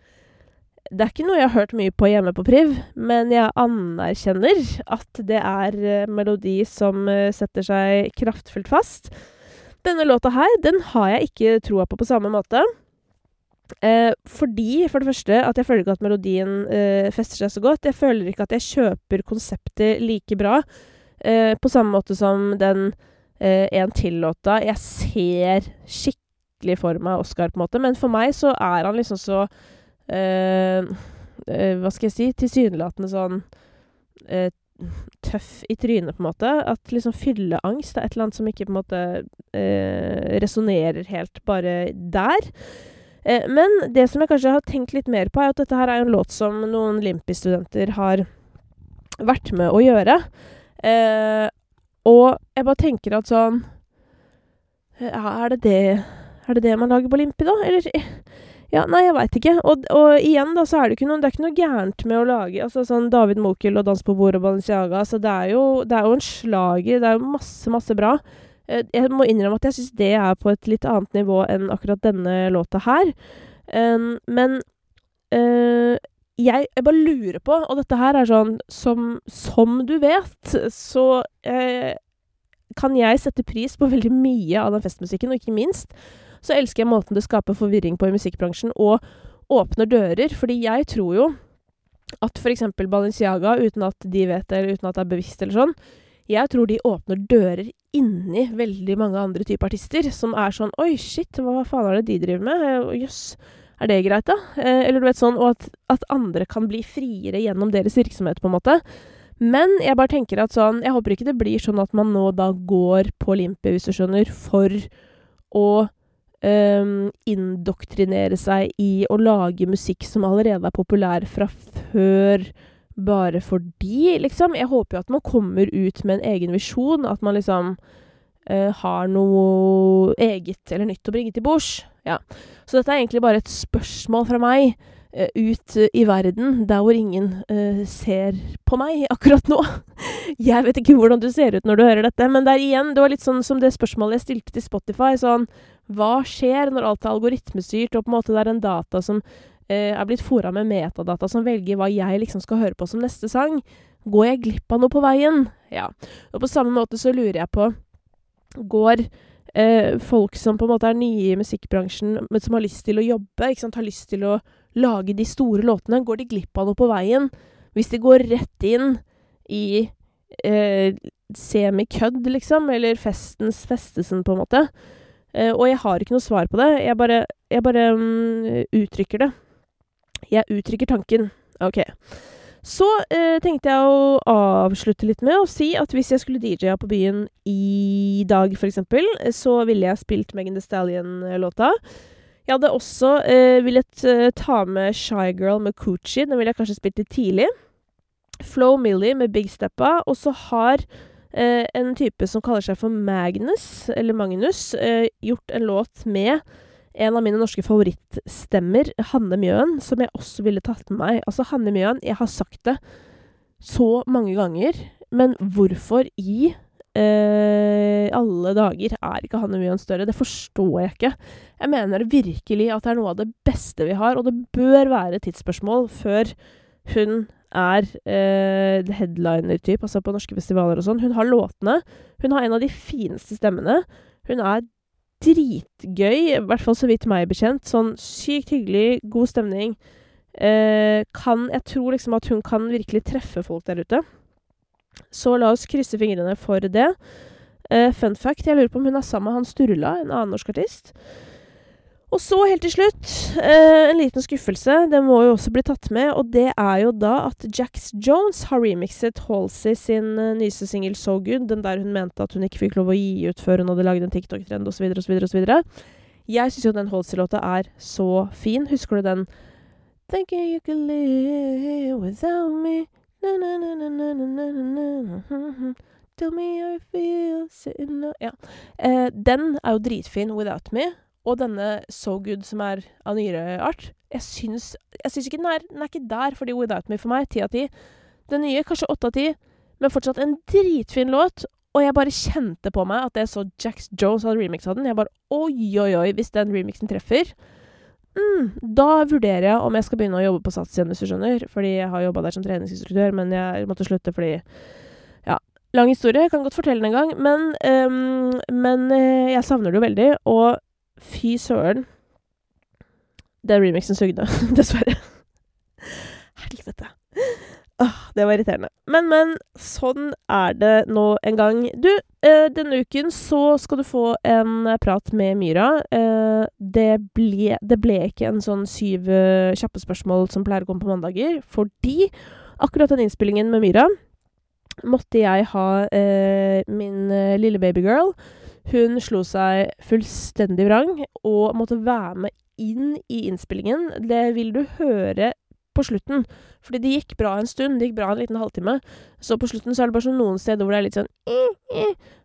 [0.90, 4.62] Det er ikke noe jeg har hørt mye på hjemme på Priv, men jeg anerkjenner
[4.90, 9.12] at det er uh, melodi som uh, setter seg kraftfullt fast.
[9.86, 12.64] Denne låta her, den har jeg ikke troa på på samme måte.
[13.86, 16.52] Eh, fordi, for det første, at jeg føler ikke at melodien
[17.16, 17.86] fester seg så godt.
[17.88, 20.60] Jeg føler ikke at jeg kjøper konseptet like bra.
[21.62, 22.92] på samme måte som den
[23.40, 24.60] En til-låta.
[24.66, 28.98] Jeg ser skikkelig for meg Oscar, på en måte, men for meg så er han
[29.00, 29.46] liksom så
[30.10, 33.40] hva skal jeg si Tilsynelatende sånn
[34.30, 34.50] uh,
[35.26, 36.52] tøff i trynet, på en måte.
[36.72, 39.02] At liksom fylleangst er et eller annet som ikke på en måte
[39.58, 42.50] eh, resonnerer helt bare der.
[43.52, 46.06] men det som jeg kanskje har tenkt litt mer på, er at dette her er
[46.06, 48.24] en låt som noen Limpi-studenter har
[49.20, 50.16] vært med å gjøre.
[52.08, 53.66] og jeg bare tenker at sånn
[55.00, 56.00] Er det det
[56.48, 57.54] Er det det man lager på Limpi, da?
[57.68, 57.84] Eller
[58.70, 59.56] ja, nei, jeg veit ikke.
[59.64, 62.20] Og, og, igjen, da, så er det ikke noe Det er ikke noe gærent med
[62.20, 65.02] å lage altså sånn David Mokel og Dans på bordet og Balenciaga.
[65.02, 67.02] Altså, det er jo Det er jo en slager.
[67.02, 68.14] Det er jo masse, masse bra.
[68.70, 71.72] Eh, jeg må innrømme at jeg syns det er på et litt annet nivå enn
[71.74, 73.14] akkurat denne låta her.
[73.70, 74.60] Um, men
[75.34, 75.98] uh,
[76.40, 81.06] jeg, jeg, bare lurer på, og dette her er sånn som, som du vet, så
[81.22, 81.92] uh,
[82.80, 85.94] kan jeg sette pris på veldig mye av den festmusikken, og ikke minst
[86.42, 89.04] så elsker jeg måten det skaper forvirring på i musikkbransjen, og
[89.50, 91.28] åpner dører, fordi jeg tror jo
[92.26, 92.66] at f.eks.
[92.90, 95.76] Balenciaga, uten at de vet det, eller uten at det er bevisst eller sånn,
[96.30, 100.92] jeg tror de åpner dører inni veldig mange andre typer artister, som er sånn Oi,
[101.02, 102.68] shit, hva faen er det de driver med?
[103.00, 103.24] Jøss.
[103.34, 104.36] Yes er det greit, da?
[104.60, 108.42] Eh, eller du vet sånn, Og at, at, andre kan bli friere gjennom deres virksomhet,
[108.42, 108.80] på en måte.
[109.40, 112.30] Men jeg bare tenker at sånn Jeg håper ikke det blir sånn at man nå
[112.36, 114.74] da går på limpe, hvis du skjønner, for
[115.56, 115.88] å
[116.46, 121.50] um, indoktrinere seg i å lage musikk som allerede er populær fra
[121.92, 122.46] før,
[123.00, 124.58] bare fordi, liksom.
[124.60, 128.72] Jeg håper jo at man kommer ut med en egen visjon, at man liksom uh,
[128.82, 131.80] har noe eget eller nytt å bringe til bords.
[132.08, 132.20] Ja.
[132.68, 134.76] Så dette er egentlig bare et spørsmål fra meg
[135.10, 137.42] ut uh, i verden, der hvor ingen
[137.90, 138.38] ser
[138.70, 139.58] på meg akkurat nå.
[140.38, 142.94] jeg vet ikke hvordan du ser ut når du hører dette, men det er igjen,
[142.94, 145.16] det var litt sånn som det spørsmålet jeg stilte til Spotify.
[145.18, 145.48] sånn,
[145.90, 149.24] Hva skjer når alt er algoritmestyrt, og på en måte det er en data som
[149.70, 153.30] er blitt fora med metadata som velger hva jeg liksom skal høre på som neste
[153.30, 153.60] sang?
[154.10, 155.44] Går jeg glipp av noe på veien?
[155.74, 155.90] Ja.
[156.34, 157.68] Og på samme måte så lurer jeg på
[158.58, 159.04] går
[159.54, 163.00] eh, folk som på en måte er nye i musikkbransjen, men som har lyst til
[163.00, 164.40] å jobbe, ikke sant, har lyst til å
[164.78, 167.30] lage de store låtene, går de glipp av noe på veien
[167.78, 168.98] hvis de går rett inn
[169.50, 169.90] i
[170.46, 170.96] eh,
[171.38, 174.64] semikødd, liksom, eller festens festesen, på en måte.
[175.34, 176.70] Eh, og jeg har ikke noe svar på det.
[176.86, 177.22] Jeg bare,
[177.54, 179.30] jeg bare um, uttrykker det.
[180.34, 181.30] Jeg uttrykker tanken.
[181.64, 181.82] OK.
[182.66, 184.18] Så eh, tenkte jeg å
[184.66, 189.06] avslutte litt med å si at hvis jeg skulle DJ-a på byen i dag, eksempel,
[189.36, 191.72] så ville jeg spilt Megan Thee Stallion-låta.
[192.50, 196.26] Jeg hadde også eh, villet eh, ta med Shy Girl med Coochie.
[196.26, 197.46] Den ville jeg kanskje spilt litt tidlig.
[198.42, 200.00] Flow Millie med Big Steppa.
[200.10, 200.82] Og så har
[201.30, 206.42] eh, en type som kaller seg for Magnus, eller Magnus, eh, gjort en låt med
[206.98, 211.20] en av mine norske favorittstemmer, Hanne Mjøen, som jeg også ville tatt med meg.
[211.30, 212.80] Altså, Hanne Mjøen, jeg har sagt det
[213.62, 214.74] så mange ganger,
[215.14, 216.56] men hvorfor i
[216.98, 220.08] eh, alle dager er ikke Hanne Mjøen større?
[220.10, 221.12] Det forstår jeg ikke.
[221.60, 224.92] Jeg mener virkelig at det er noe av det beste vi har, og det bør
[224.94, 226.34] være tidsspørsmål før
[226.96, 231.02] hun er eh, headliner-type, altså på norske festivaler og sånn.
[231.02, 231.80] Hun har låtene.
[232.22, 233.82] Hun har en av de fineste stemmene.
[234.30, 234.66] Hun er
[235.26, 237.66] dritgøy, i hvert fall så vidt meg bekjent.
[237.68, 239.74] Sånn sykt hyggelig, god stemning.
[240.38, 244.04] Eh, kan Jeg tror liksom at hun kan virkelig treffe folk der ute.
[245.12, 246.92] Så la oss krysse fingrene for det.
[247.70, 250.34] Uh, fun fact, jeg lurer på om hun er sammen med han Sturla, en annen
[250.34, 250.94] norsk artist.
[252.10, 254.78] Og så, helt til slutt, uh, en liten skuffelse.
[254.90, 258.48] Det må jo også bli tatt med, og det er jo da at Jax Jones
[258.50, 262.48] har remixet Halsey sin uh, nyeste singel So Good, den der hun mente at hun
[262.48, 265.46] ikke fikk lov å gi ut før hun hadde laget en TikTok-trend osv., osv..
[266.30, 268.66] Jeg syns jo den Halsey-låta er så fin.
[268.70, 269.28] Husker du den
[270.10, 272.88] Thinking you could live without me
[276.20, 278.32] Tell me how you feel sitting Ja.
[278.80, 280.86] Eh, den er jo dritfin, Without Me.
[281.26, 285.52] Og denne So Good, som er av nyere art, jeg syns, jeg syns ikke den
[285.52, 287.28] er, den er ikke der fordi Without Me for meg.
[287.30, 287.68] Ti av ti.
[288.32, 289.28] Den nye kanskje åtte av ti,
[289.80, 291.46] men fortsatt en dritfin låt.
[291.76, 294.88] Og jeg bare kjente på meg at jeg så Jax Jones hadde remixa den.
[294.88, 297.36] Jeg bare oi, oi, oi, hvis den remixen treffer
[298.20, 298.48] mm,
[298.78, 301.46] Da vurderer jeg om jeg skal begynne å jobbe på Sats igjen, hvis du skjønner.
[301.52, 304.34] Fordi jeg har jobba der som treningsinstruktør, men jeg måtte slutte fordi
[305.28, 305.38] Ja,
[305.78, 306.28] lang historie.
[306.28, 307.14] Jeg kan godt fortelle den en gang.
[307.18, 307.48] Men,
[307.90, 310.10] um, men uh, jeg savner det jo veldig.
[310.30, 310.60] Og
[311.00, 311.86] Fy søren.
[313.48, 314.98] Den remixen sugde, dessverre.
[316.44, 316.92] Helvete.
[317.80, 318.70] Åh, det var irriterende.
[318.92, 319.38] Men, men.
[319.60, 321.62] Sånn er det nå en gang.
[321.80, 321.90] Du,
[322.26, 325.70] eh, denne uken så skal du få en prat med Myra.
[325.96, 330.70] Eh, det, ble, det, ble, ikke en sånn syv uh, kjappe spørsmål som pleier å
[330.70, 332.10] komme på mandager, fordi
[332.60, 333.88] akkurat den innspillingen med Myra
[334.88, 338.14] måtte jeg ha eh, min eh, lille babygirl
[338.70, 340.92] hun slo seg fullstendig vrang
[341.26, 344.06] og måtte være med inn i innspillingen.
[344.06, 345.32] Det vil du høre
[345.78, 346.26] på slutten.
[346.66, 347.80] Fordi det gikk bra en stund.
[347.80, 348.80] Det gikk bra en liten halvtime.
[349.24, 351.10] Så på slutten så er det bare sånn noen steder hvor det er litt sånn,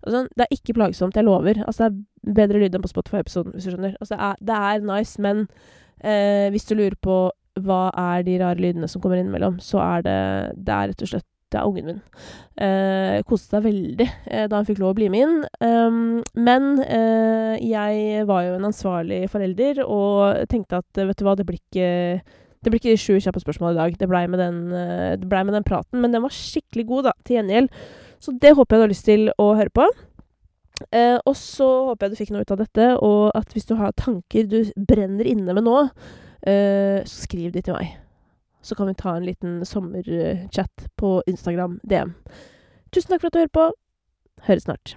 [0.08, 1.62] sånn Det er ikke plagsomt, jeg lover.
[1.66, 3.96] Altså, det er bedre lyd enn på Spotify-episoden, hvis du skjønner.
[4.00, 5.46] Altså, det er, det er nice, men
[6.00, 7.18] eh, hvis du lurer på
[7.64, 10.18] hva er de rare lydene som kommer innimellom, så er det
[10.66, 12.00] Det er rett og slett det er ungen min.
[12.66, 15.36] Eh, koste seg veldig eh, da han fikk lov å bli med inn.
[15.62, 21.36] Um, men eh, jeg var jo en ansvarlig forelder og tenkte at vet du hva,
[21.38, 21.90] det blir ikke
[22.64, 23.98] Det blir ikke de sju kjappe spørsmål i dag.
[24.00, 27.38] Det blei med, uh, ble med den praten, men den var skikkelig god, da, til
[27.38, 27.68] gjengjeld.
[28.24, 29.84] Så det håper jeg du har lyst til å høre på.
[30.90, 33.76] Eh, og så håper jeg du fikk noe ut av dette, og at hvis du
[33.78, 34.58] har tanker du
[34.88, 35.76] brenner inne med nå,
[36.46, 37.94] eh, så skriv de til meg.
[38.64, 42.14] Så kan vi ta en liten sommerchat på Instagram DM.
[42.90, 43.70] Tusen takk for at du hører på.
[44.48, 44.96] Høres snart.